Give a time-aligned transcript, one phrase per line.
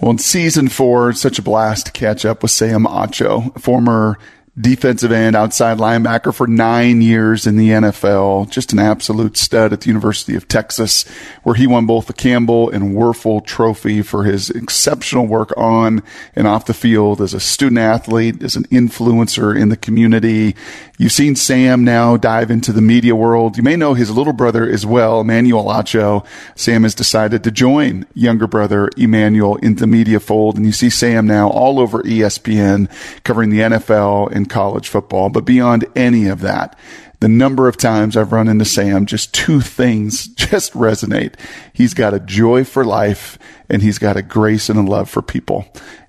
[0.00, 4.16] Well, in season four, such a blast to catch up with Sam Acho, former
[4.60, 8.50] defensive end, outside linebacker for nine years in the NFL.
[8.50, 11.04] Just an absolute stud at the University of Texas,
[11.42, 16.02] where he won both the Campbell and Wuerffel Trophy for his exceptional work on
[16.34, 20.54] and off the field as a student athlete, as an influencer in the community.
[20.98, 23.56] You've seen Sam now dive into the media world.
[23.56, 26.26] You may know his little brother as well, Emmanuel Acho.
[26.56, 30.90] Sam has decided to join younger brother Emmanuel in the media fold, and you see
[30.90, 32.90] Sam now all over ESPN
[33.22, 35.28] covering the NFL and college football.
[35.28, 36.78] But beyond any of that,
[37.20, 41.34] the number of times I've run into Sam, just two things just resonate.
[41.72, 45.22] He's got a joy for life and he's got a grace and a love for
[45.22, 45.66] people.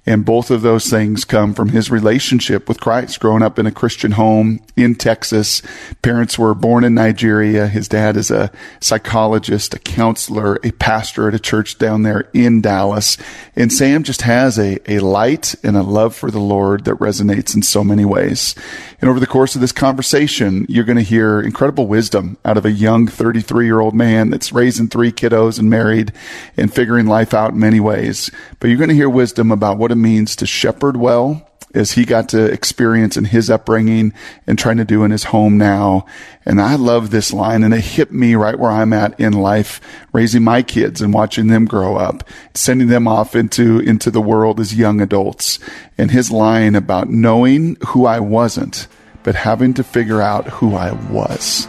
[0.09, 3.72] And both of those things come from his relationship with Christ, growing up in a
[3.72, 5.62] Christian home in Texas.
[6.02, 7.67] Parents were born in Nigeria.
[7.67, 12.59] His dad is a psychologist, a counselor, a pastor at a church down there in
[12.59, 13.17] Dallas.
[13.55, 17.53] And Sam just has a, a light and a love for the Lord that resonates
[17.53, 18.56] in so many ways.
[19.02, 22.66] And over the course of this conversation, you're going to hear incredible wisdom out of
[22.66, 26.14] a young 33 year old man that's raising three kiddos and married
[26.58, 28.31] and figuring life out in many ways.
[28.59, 32.06] But you're going to hear wisdom about what it means to shepherd well as he
[32.06, 34.14] got to experience in his upbringing
[34.47, 36.06] and trying to do in his home now.
[36.45, 39.80] And I love this line and it hit me right where I'm at in life,
[40.11, 44.59] raising my kids and watching them grow up, sending them off into, into the world
[44.59, 45.59] as young adults.
[45.97, 48.88] And his line about knowing who I wasn't,
[49.23, 51.67] but having to figure out who I was.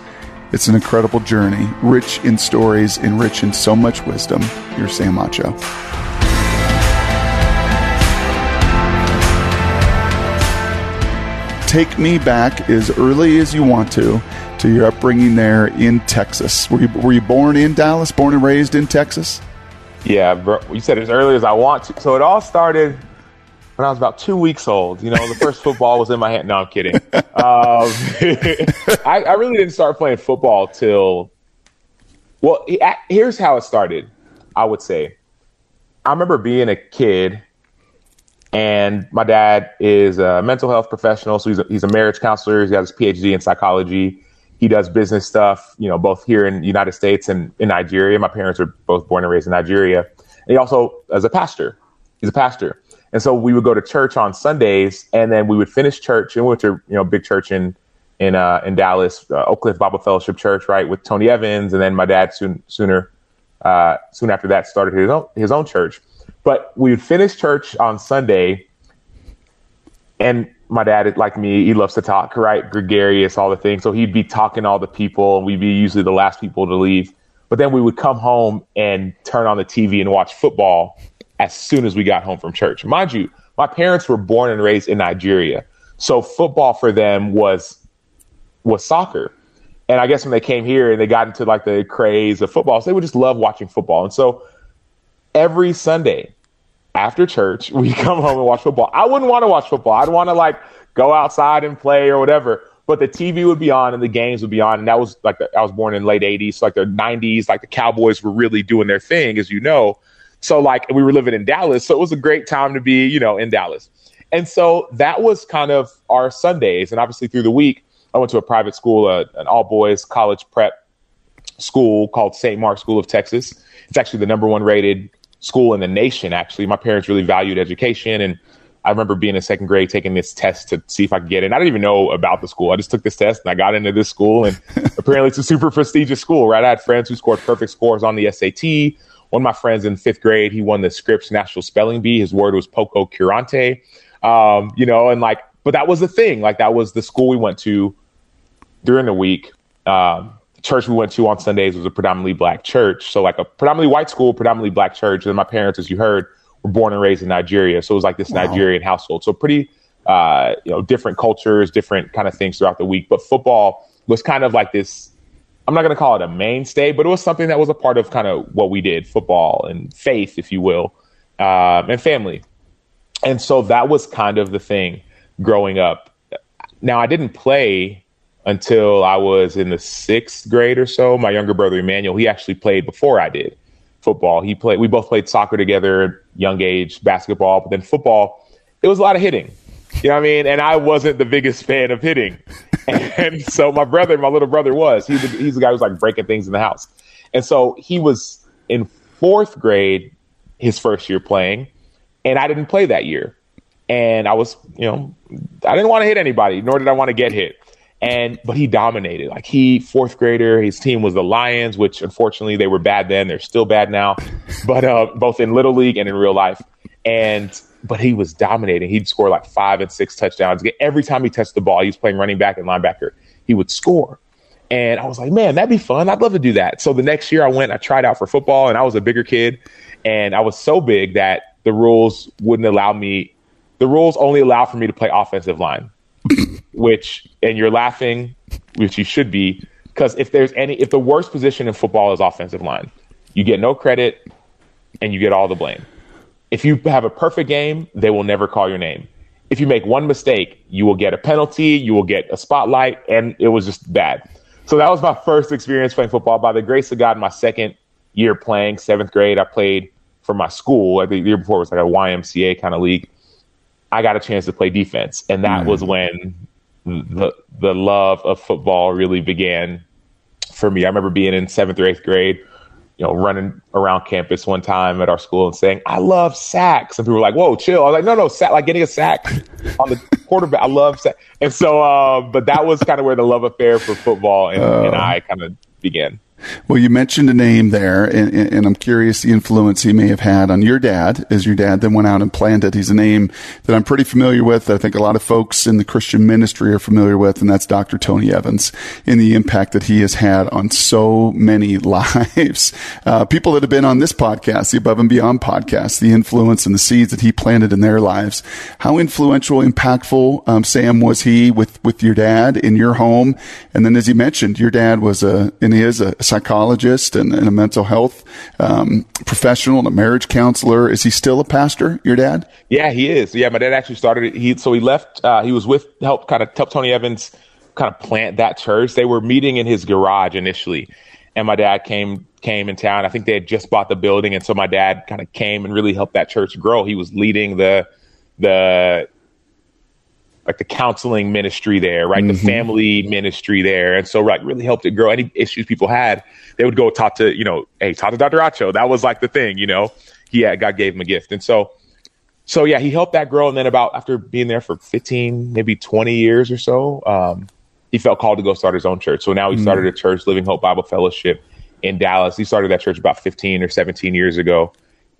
[0.53, 4.43] It's an incredible journey, rich in stories and rich in so much wisdom.
[4.77, 5.56] Here's Sam Acho.
[11.71, 14.21] take me back as early as you want to
[14.59, 16.69] to your upbringing there in Texas.
[16.69, 19.41] Were you, were you born in Dallas, born and raised in Texas?
[20.05, 22.01] Yeah, bro, you said as early as I want to.
[22.01, 22.98] So it all started
[23.81, 25.03] when I was about two weeks old.
[25.03, 26.47] You know, the first football was in my hand.
[26.47, 26.97] No, I'm kidding.
[26.97, 27.00] Um,
[29.06, 31.31] I, I, really didn't start playing football till,
[32.43, 32.66] well,
[33.09, 34.10] here's how it started,
[34.55, 35.16] I would say.
[36.05, 37.43] I remember being a kid
[38.53, 42.66] and my dad is a mental health professional, so he's a, he's a marriage counselor.
[42.66, 44.22] He has his PhD in psychology.
[44.59, 48.19] He does business stuff, you know, both here in the United States and in Nigeria.
[48.19, 50.00] My parents are both born and raised in Nigeria.
[50.00, 51.78] And he also is a pastor.
[52.19, 52.80] He's a pastor.
[53.12, 56.37] And so we would go to church on Sundays, and then we would finish church,
[56.37, 57.75] and we went to you know big church in
[58.21, 61.82] in uh, in Dallas, uh, Oak Cliff Bible Fellowship Church, right, with Tony Evans, and
[61.82, 63.10] then my dad soon sooner
[63.62, 66.00] uh, soon after that started his own his own church.
[66.44, 68.66] But we would finish church on Sunday,
[70.20, 72.70] and my dad, like me, he loves to talk, right?
[72.70, 73.82] Gregarious, all the things.
[73.82, 76.66] So he'd be talking to all the people, and we'd be usually the last people
[76.66, 77.12] to leave.
[77.49, 80.97] But then we would come home and turn on the TV and watch football
[81.41, 82.84] as soon as we got home from church.
[82.84, 85.65] Mind you, my parents were born and raised in Nigeria,
[85.97, 87.78] so football for them was
[88.62, 89.33] was soccer.
[89.89, 92.53] And I guess when they came here and they got into like the craze of
[92.53, 94.05] football, so they would just love watching football.
[94.05, 94.47] And so
[95.34, 96.33] every Sunday
[96.95, 98.91] after church, we come home and watch football.
[98.93, 99.95] I wouldn't want to watch football.
[99.95, 100.61] I'd want to like
[100.95, 102.62] go outside and play or whatever.
[102.87, 104.79] But the TV would be on and the games would be on.
[104.79, 107.49] And that was like, the, I was born in late 80s, so like the 90s,
[107.49, 109.99] like the Cowboys were really doing their thing, as you know.
[110.41, 111.87] So, like, we were living in Dallas.
[111.87, 113.91] So it was a great time to be, you know, in Dallas.
[114.33, 116.93] And so that was kind of our Sundays.
[116.93, 117.84] And obviously through the week,
[118.15, 120.87] I went to a private school, uh, an all boys college prep
[121.59, 122.59] school called St.
[122.61, 123.53] Mark's School of Texas.
[123.89, 126.67] It's actually the number one rated school in the nation, actually.
[126.67, 128.21] My parents really valued education.
[128.21, 128.39] And
[128.85, 131.45] I remember being in second grade taking this test to see if I could get
[131.45, 131.53] in.
[131.53, 132.71] I didn't even know about the school.
[132.71, 134.47] I just took this test and I got into this school.
[134.47, 134.61] And
[134.99, 136.65] apparently it's a super prestigious school, right?
[136.65, 138.99] I had friends who scored perfect scores on the SAT.
[139.31, 142.21] One of my friends in fifth grade, he won the Scripps National Spelling Bee.
[142.21, 143.81] His word was pococurante.
[144.23, 146.41] Um, you know, and like, but that was the thing.
[146.41, 147.95] Like, that was the school we went to
[148.85, 149.53] during the week.
[149.85, 153.11] Um, church we went to on Sundays was a predominantly black church.
[153.11, 155.27] So like a predominantly white school, predominantly black church.
[155.27, 156.27] And my parents, as you heard,
[156.62, 157.82] were born and raised in Nigeria.
[157.82, 158.46] So it was like this wow.
[158.46, 159.25] Nigerian household.
[159.25, 159.70] So pretty,
[160.06, 163.08] uh, you know, different cultures, different kind of things throughout the week.
[163.08, 165.11] But football was kind of like this.
[165.69, 167.75] I'm not going to call it a mainstay, but it was something that was a
[167.75, 170.94] part of kind of what we did, football and faith, if you will,
[171.38, 172.43] um, and family.
[173.25, 175.02] And so that was kind of the thing
[175.43, 176.11] growing up.
[176.82, 178.05] Now I didn't play
[178.46, 181.19] until I was in the sixth grade or so.
[181.19, 183.56] My younger brother Emmanuel, he actually played before I did
[184.00, 184.41] football.
[184.41, 184.79] He played.
[184.79, 188.49] We both played soccer together, young age, basketball, but then football.
[188.82, 189.50] It was a lot of hitting.
[190.02, 190.47] You know what I mean?
[190.47, 192.38] And I wasn't the biggest fan of hitting.
[192.88, 195.06] And so my brother, my little brother, was.
[195.06, 196.88] He's the, he's the guy who's like breaking things in the house.
[197.32, 200.12] And so he was in fourth grade,
[200.58, 201.69] his first year playing,
[202.25, 203.37] and I didn't play that year.
[203.88, 205.14] And I was, you know,
[205.64, 207.60] I didn't want to hit anybody, nor did I want to get hit.
[208.02, 209.29] And but he dominated.
[209.29, 213.29] Like he fourth grader, his team was the Lions, which unfortunately they were bad then.
[213.29, 214.17] They're still bad now,
[214.67, 216.62] but uh, both in little league and in real life.
[217.05, 218.88] And but he was dominating.
[218.91, 220.62] He'd score like five and six touchdowns.
[220.81, 223.11] Every time he touched the ball, he was playing running back and linebacker.
[223.47, 224.19] He would score.
[224.70, 226.08] And I was like, man, that'd be fun.
[226.08, 226.81] I'd love to do that.
[226.81, 229.00] So the next year I went, I tried out for football, and I was a
[229.00, 229.58] bigger kid.
[230.05, 233.35] And I was so big that the rules wouldn't allow me,
[233.79, 235.91] the rules only allow for me to play offensive line,
[236.81, 238.35] which, and you're laughing,
[238.77, 242.21] which you should be, because if there's any, if the worst position in football is
[242.21, 242.91] offensive line,
[243.35, 244.27] you get no credit
[245.03, 245.85] and you get all the blame.
[246.50, 249.06] If you have a perfect game, they will never call your name.
[249.50, 252.99] If you make one mistake, you will get a penalty, you will get a spotlight,
[253.11, 254.26] and it was just bad.
[254.65, 256.38] So that was my first experience playing football.
[256.38, 257.75] By the grace of God, my second
[258.15, 259.91] year playing, seventh grade, I played
[260.23, 261.00] for my school.
[261.00, 263.06] I think the year before was like a YMCA kind of league.
[263.93, 265.67] I got a chance to play defense, and that mm.
[265.67, 266.35] was when
[266.85, 269.85] the the love of football really began
[270.53, 270.85] for me.
[270.85, 272.38] I remember being in seventh or eighth grade,
[272.97, 276.99] you know, running around campus one time at our school and saying, "I love sacks,"
[276.99, 278.87] and people were like, "Whoa, chill!" I was like, "No, no, sack like getting a
[278.87, 279.25] sack
[279.79, 279.97] on the
[280.27, 280.62] quarterback.
[280.62, 283.79] I love sack." And so, uh, but that was kind of where the love affair
[283.79, 286.19] for football and, uh, and I kind of began.
[286.69, 290.20] Well, you mentioned a name there, and, and, I'm curious the influence he may have
[290.20, 292.75] had on your dad, as your dad then went out and planted.
[292.75, 293.31] He's a name
[293.64, 294.70] that I'm pretty familiar with.
[294.70, 297.66] I think a lot of folks in the Christian ministry are familiar with, and that's
[297.66, 297.98] Dr.
[297.98, 298.72] Tony Evans
[299.06, 302.72] and the impact that he has had on so many lives.
[303.04, 306.66] Uh, people that have been on this podcast, the Above and Beyond podcast, the influence
[306.66, 308.42] and the seeds that he planted in their lives.
[308.78, 313.34] How influential, impactful, um, Sam, was he with, with your dad in your home?
[313.75, 317.47] And then, as you mentioned, your dad was a, and is a psychologist and, and
[317.47, 318.25] a mental health
[318.61, 320.88] um, professional and a marriage counselor.
[320.88, 322.00] Is he still a pastor?
[322.05, 322.49] Your dad?
[322.71, 323.35] Yeah, he is.
[323.35, 324.35] Yeah, my dad actually started.
[324.35, 325.23] He so he left.
[325.25, 327.32] Uh, he was with help kind of help Tony Evans
[327.75, 328.94] kind of plant that church.
[328.94, 330.88] They were meeting in his garage initially,
[331.37, 333.05] and my dad came came in town.
[333.05, 335.65] I think they had just bought the building, and so my dad kind of came
[335.65, 336.85] and really helped that church grow.
[336.85, 337.87] He was leading the
[338.38, 339.09] the
[340.50, 342.25] like the counseling ministry there, right?
[342.25, 342.32] Mm-hmm.
[342.32, 343.94] The family ministry there.
[343.94, 345.08] And so like really helped it grow.
[345.11, 346.25] Any issues people had,
[346.56, 348.38] they would go talk to, you know, hey, talk to Dr.
[348.38, 348.73] Acho.
[348.73, 349.93] That was like the thing, you know.
[350.29, 351.31] He had God gave him a gift.
[351.31, 351.70] And so
[352.47, 353.49] so yeah, he helped that grow.
[353.49, 357.47] And then about after being there for 15, maybe 20 years or so, um,
[357.93, 359.23] he felt called to go start his own church.
[359.23, 359.62] So now he mm-hmm.
[359.62, 361.44] started a church, Living Hope Bible Fellowship
[361.82, 362.37] in Dallas.
[362.37, 364.73] He started that church about 15 or 17 years ago.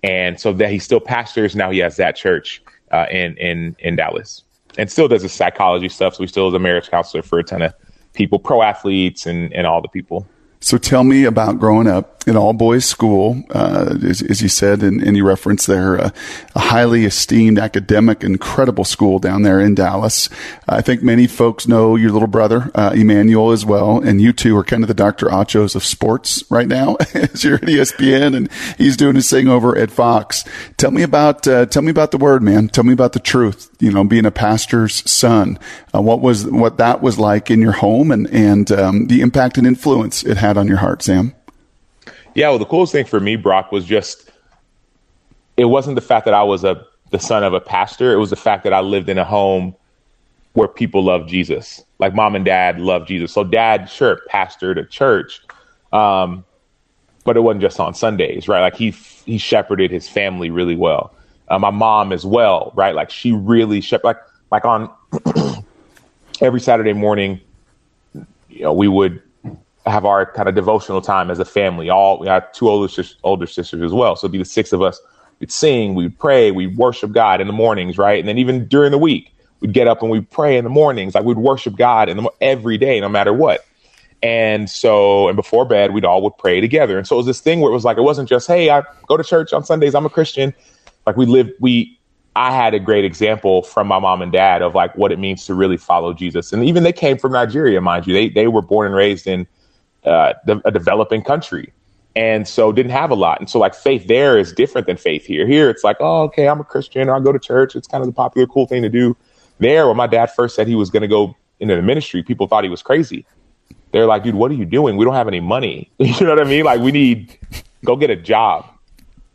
[0.03, 1.55] And so that he still pastors.
[1.55, 2.61] Now he has that church
[2.91, 4.43] uh, in in in Dallas
[4.77, 6.15] and still does the psychology stuff.
[6.15, 7.73] So he still is a marriage counselor for a ton of
[8.13, 10.27] people, pro athletes, and and all the people.
[10.63, 14.83] So tell me about growing up in all boys school, uh, as, as, you said,
[14.83, 16.09] in any reference there, uh,
[16.55, 20.29] a highly esteemed academic, incredible school down there in Dallas.
[20.67, 23.99] I think many folks know your little brother, uh, Emmanuel as well.
[23.99, 25.27] And you two are kind of the Dr.
[25.27, 29.75] Achos of sports right now as you're at ESPN and he's doing his thing over
[29.75, 30.43] at Fox.
[30.77, 32.67] Tell me about, uh, tell me about the word, man.
[32.67, 35.57] Tell me about the truth, you know, being a pastor's son.
[35.93, 39.57] Uh, what was, what that was like in your home and, and, um, the impact
[39.57, 41.33] and influence it had had on your heart, Sam?
[42.35, 44.29] Yeah, well, the coolest thing for me, Brock, was just
[45.57, 48.13] it wasn't the fact that I was a the son of a pastor.
[48.13, 49.75] It was the fact that I lived in a home
[50.53, 53.31] where people love Jesus, like mom and dad love Jesus.
[53.31, 55.41] So dad, sure, pastored a church,
[55.93, 56.43] um,
[57.23, 58.61] but it wasn't just on Sundays, right?
[58.61, 61.13] Like he he shepherded his family really well.
[61.47, 62.95] Uh, my mom as well, right?
[62.95, 64.17] Like she really shepherd like
[64.51, 64.89] like on
[66.41, 67.39] every Saturday morning,
[68.49, 69.21] you know, we would
[69.85, 71.89] have our kind of devotional time as a family.
[71.89, 72.91] All we have two older
[73.23, 74.99] older sisters as well, so it'd be the six of us.
[75.39, 78.19] We'd sing, we'd pray, we'd worship God in the mornings, right?
[78.19, 81.15] And then even during the week, we'd get up and we'd pray in the mornings.
[81.15, 83.65] Like we'd worship God in the, every day, no matter what.
[84.21, 86.99] And so, and before bed, we'd all would pray together.
[86.99, 88.83] And so it was this thing where it was like it wasn't just, hey, I
[89.07, 89.95] go to church on Sundays.
[89.95, 90.53] I'm a Christian.
[91.07, 91.97] Like we lived, we
[92.35, 95.45] I had a great example from my mom and dad of like what it means
[95.47, 96.53] to really follow Jesus.
[96.53, 98.13] And even they came from Nigeria, mind you.
[98.13, 99.47] They they were born and raised in
[100.05, 100.33] uh,
[100.65, 101.73] a developing country.
[102.15, 103.39] And so didn't have a lot.
[103.39, 105.47] And so like faith there is different than faith here.
[105.47, 107.09] Here it's like, oh, okay, I'm a Christian.
[107.09, 107.75] I'll go to church.
[107.75, 109.15] It's kind of the popular, cool thing to do.
[109.59, 112.47] There, when my dad first said he was going to go into the ministry, people
[112.47, 113.25] thought he was crazy.
[113.91, 114.97] They're like, dude, what are you doing?
[114.97, 115.89] We don't have any money.
[115.99, 116.65] you know what I mean?
[116.65, 117.37] Like, we need
[117.85, 118.65] go get a job.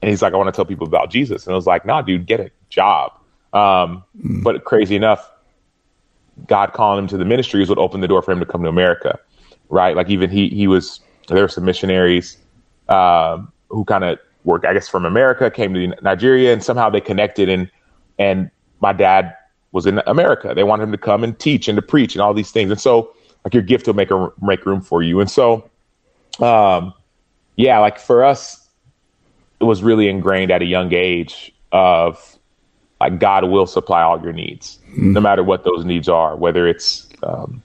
[0.03, 1.47] And he's like, I want to tell people about Jesus.
[1.47, 3.13] And I was like, nah, dude, get a job.
[3.53, 4.43] Um, mm.
[4.43, 5.31] But crazy enough,
[6.47, 8.63] God calling him to the ministry is what opened the door for him to come
[8.63, 9.19] to America
[9.69, 9.97] right?
[9.97, 12.39] Like even he he was there were some missionaries
[12.89, 17.01] um, who kind of were, I guess, from America, came to Nigeria, and somehow they
[17.01, 17.49] connected.
[17.49, 17.71] And
[18.19, 19.35] and my dad
[19.73, 20.53] was in America.
[20.55, 22.71] They wanted him to come and teach and to preach and all these things.
[22.71, 23.13] And so,
[23.45, 25.21] like, your gift will make a, make room for you.
[25.21, 25.69] And so,
[26.41, 26.95] um,
[27.57, 28.69] yeah, like for us,
[29.61, 32.39] it was really ingrained at a young age of
[33.01, 35.13] like God will supply all your needs, mm.
[35.13, 37.63] no matter what those needs are, whether it's um,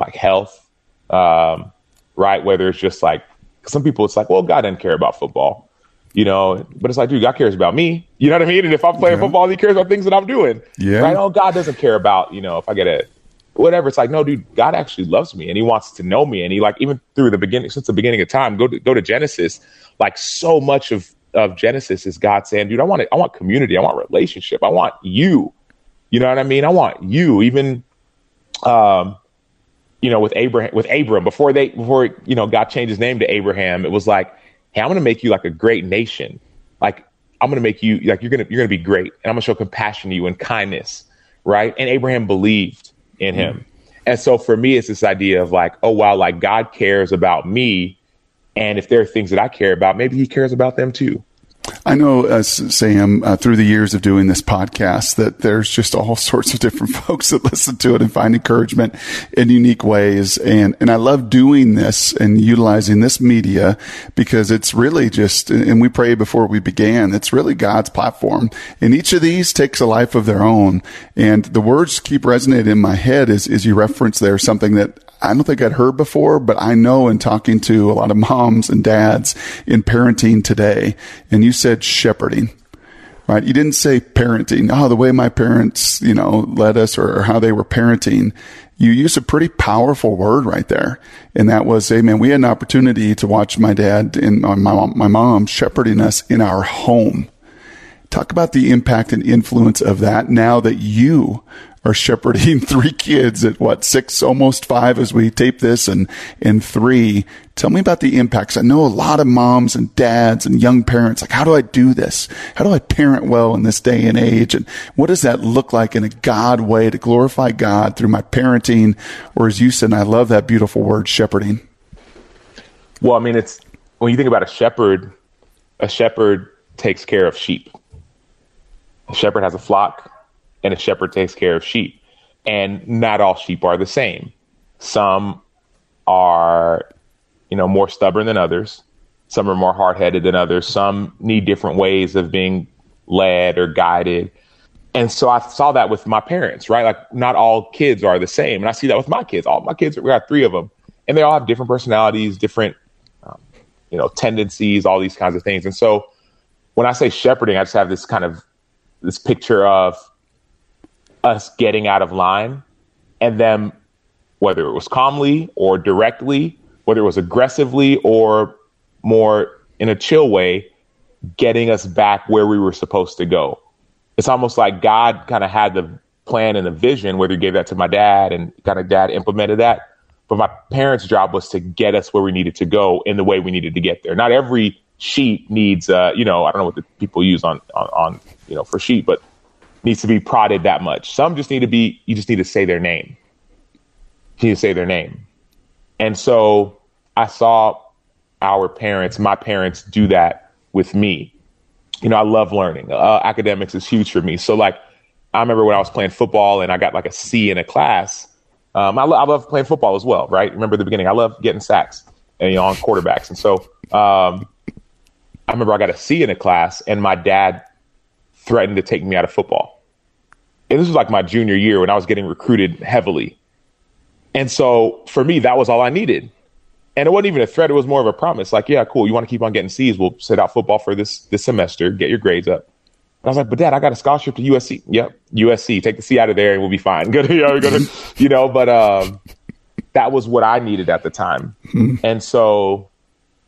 [0.00, 0.68] like health,
[1.10, 1.72] um,
[2.16, 2.44] right?
[2.44, 3.24] Whether it's just like
[3.66, 5.68] some people, it's like, well, God doesn't care about football,
[6.12, 8.06] you know, but it's like, dude, God cares about me.
[8.18, 8.64] You know what I mean?
[8.64, 9.24] And if I'm playing yeah.
[9.24, 10.62] football, He cares about things that I'm doing.
[10.78, 10.98] Yeah.
[10.98, 11.16] Right?
[11.16, 13.06] Oh, God doesn't care about you know if I get a
[13.54, 13.88] whatever.
[13.88, 16.52] It's like, no, dude, God actually loves me and He wants to know me, and
[16.52, 19.02] He like even through the beginning, since the beginning of time, go to go to
[19.02, 19.60] Genesis,
[19.98, 23.32] like so much of of Genesis is God saying, dude, I want it, I want
[23.32, 25.52] community, I want relationship, I want you.
[26.10, 26.64] You know what I mean?
[26.64, 27.42] I want you.
[27.42, 27.82] Even
[28.62, 29.16] um,
[30.04, 33.18] you know, with Abraham with Abram, before they before, you know, God changed his name
[33.20, 34.36] to Abraham, it was like,
[34.72, 36.38] hey, I'm gonna make you like a great nation.
[36.82, 37.06] Like
[37.40, 39.54] I'm gonna make you like you're gonna you're gonna be great and I'm gonna show
[39.54, 41.04] compassion to you and kindness.
[41.44, 41.74] Right.
[41.78, 43.54] And Abraham believed in him.
[43.54, 44.00] Mm-hmm.
[44.04, 47.48] And so for me, it's this idea of like, oh wow, like God cares about
[47.48, 47.98] me
[48.56, 51.24] and if there are things that I care about, maybe he cares about them too.
[51.86, 55.94] I know, uh, Sam, uh, through the years of doing this podcast, that there's just
[55.94, 58.94] all sorts of different folks that listen to it and find encouragement
[59.32, 60.38] in unique ways.
[60.38, 63.78] And, and I love doing this and utilizing this media
[64.14, 68.50] because it's really just, and we prayed before we began, it's really God's platform.
[68.80, 70.82] And each of these takes a life of their own.
[71.16, 75.03] And the words keep resonating in my head as, as you reference there, something that
[75.24, 78.16] I don't think I'd heard before, but I know in talking to a lot of
[78.16, 79.34] moms and dads
[79.66, 80.96] in parenting today,
[81.30, 82.50] and you said shepherding,
[83.26, 83.42] right?
[83.42, 84.70] You didn't say parenting.
[84.72, 88.32] Oh, the way my parents, you know, led us or, or how they were parenting.
[88.76, 91.00] You used a pretty powerful word right there.
[91.34, 94.56] And that was, hey, man, we had an opportunity to watch my dad and my
[94.56, 97.28] my mom shepherding us in our home.
[98.10, 101.42] Talk about the impact and influence of that now that you
[101.84, 106.08] are shepherding three kids at what six, almost five as we tape this and,
[106.40, 107.24] and three.
[107.56, 108.56] Tell me about the impacts.
[108.56, 111.60] I know a lot of moms and dads and young parents, like, how do I
[111.60, 112.28] do this?
[112.56, 114.54] How do I parent well in this day and age?
[114.54, 118.22] And what does that look like in a God way to glorify God through my
[118.22, 118.96] parenting?
[119.36, 121.66] Or as you said, and I love that beautiful word, shepherding.
[123.00, 123.60] Well, I mean, it's
[123.98, 125.12] when you think about a shepherd,
[125.78, 127.70] a shepherd takes care of sheep.
[129.08, 130.13] A shepherd has a flock
[130.64, 132.00] and a shepherd takes care of sheep.
[132.46, 134.32] And not all sheep are the same.
[134.78, 135.40] Some
[136.06, 136.90] are,
[137.50, 138.82] you know, more stubborn than others.
[139.28, 140.66] Some are more hard headed than others.
[140.66, 142.66] Some need different ways of being
[143.06, 144.30] led or guided.
[144.94, 146.82] And so I saw that with my parents, right?
[146.82, 148.62] Like not all kids are the same.
[148.62, 149.46] And I see that with my kids.
[149.46, 150.70] All my kids, we got three of them,
[151.08, 152.76] and they all have different personalities, different,
[153.24, 153.40] um,
[153.90, 155.64] you know, tendencies, all these kinds of things.
[155.64, 156.06] And so
[156.74, 158.42] when I say shepherding, I just have this kind of
[159.02, 159.96] this picture of
[161.24, 162.62] us getting out of line
[163.20, 163.72] and then
[164.38, 168.54] whether it was calmly or directly, whether it was aggressively or
[169.02, 170.70] more in a chill way,
[171.36, 173.58] getting us back where we were supposed to go.
[174.16, 177.54] It's almost like God kind of had the plan and the vision, whether he gave
[177.54, 179.90] that to my dad and kind of dad implemented that.
[180.28, 183.24] But my parents' job was to get us where we needed to go in the
[183.24, 184.14] way we needed to get there.
[184.14, 187.60] Not every sheep needs, uh, you know, I don't know what the people use on,
[187.74, 189.22] on, on you know, for sheep, but
[189.84, 191.14] needs to be prodded that much.
[191.14, 193.16] Some just need to be, you just need to say their name.
[194.38, 195.26] You need to say their name.
[195.98, 196.78] And so
[197.16, 197.80] I saw
[198.42, 201.32] our parents, my parents do that with me.
[202.02, 202.92] You know, I love learning.
[202.92, 204.36] Uh, academics is huge for me.
[204.36, 204.76] So like,
[205.32, 207.64] I remember when I was playing football and I got like a C in a
[207.64, 208.28] class.
[208.74, 210.52] Um, I, lo- I love playing football as well, right?
[210.52, 212.04] Remember the beginning, I love getting sacks
[212.40, 213.28] and you know on quarterbacks.
[213.28, 213.54] And so
[213.92, 214.46] um,
[215.48, 217.62] I remember I got a C in a class, and my dad
[218.34, 219.73] threatened to take me out of football.
[220.70, 223.38] And this was like my junior year when I was getting recruited heavily.
[224.34, 226.30] And so for me, that was all I needed.
[226.96, 228.52] And it wasn't even a threat, it was more of a promise.
[228.52, 230.94] Like, yeah, cool, you want to keep on getting C's, we'll sit out football for
[230.94, 232.68] this this semester, get your grades up.
[233.24, 234.82] And I was like, but dad, I got a scholarship to USC.
[234.86, 235.82] Yep, USC.
[235.82, 237.10] Take the C out of there and we'll be fine.
[237.10, 237.80] Good, you know, gonna,
[238.16, 239.18] you know, but um,
[239.94, 241.56] that was what I needed at the time.
[241.70, 241.96] Hmm.
[242.02, 242.90] And so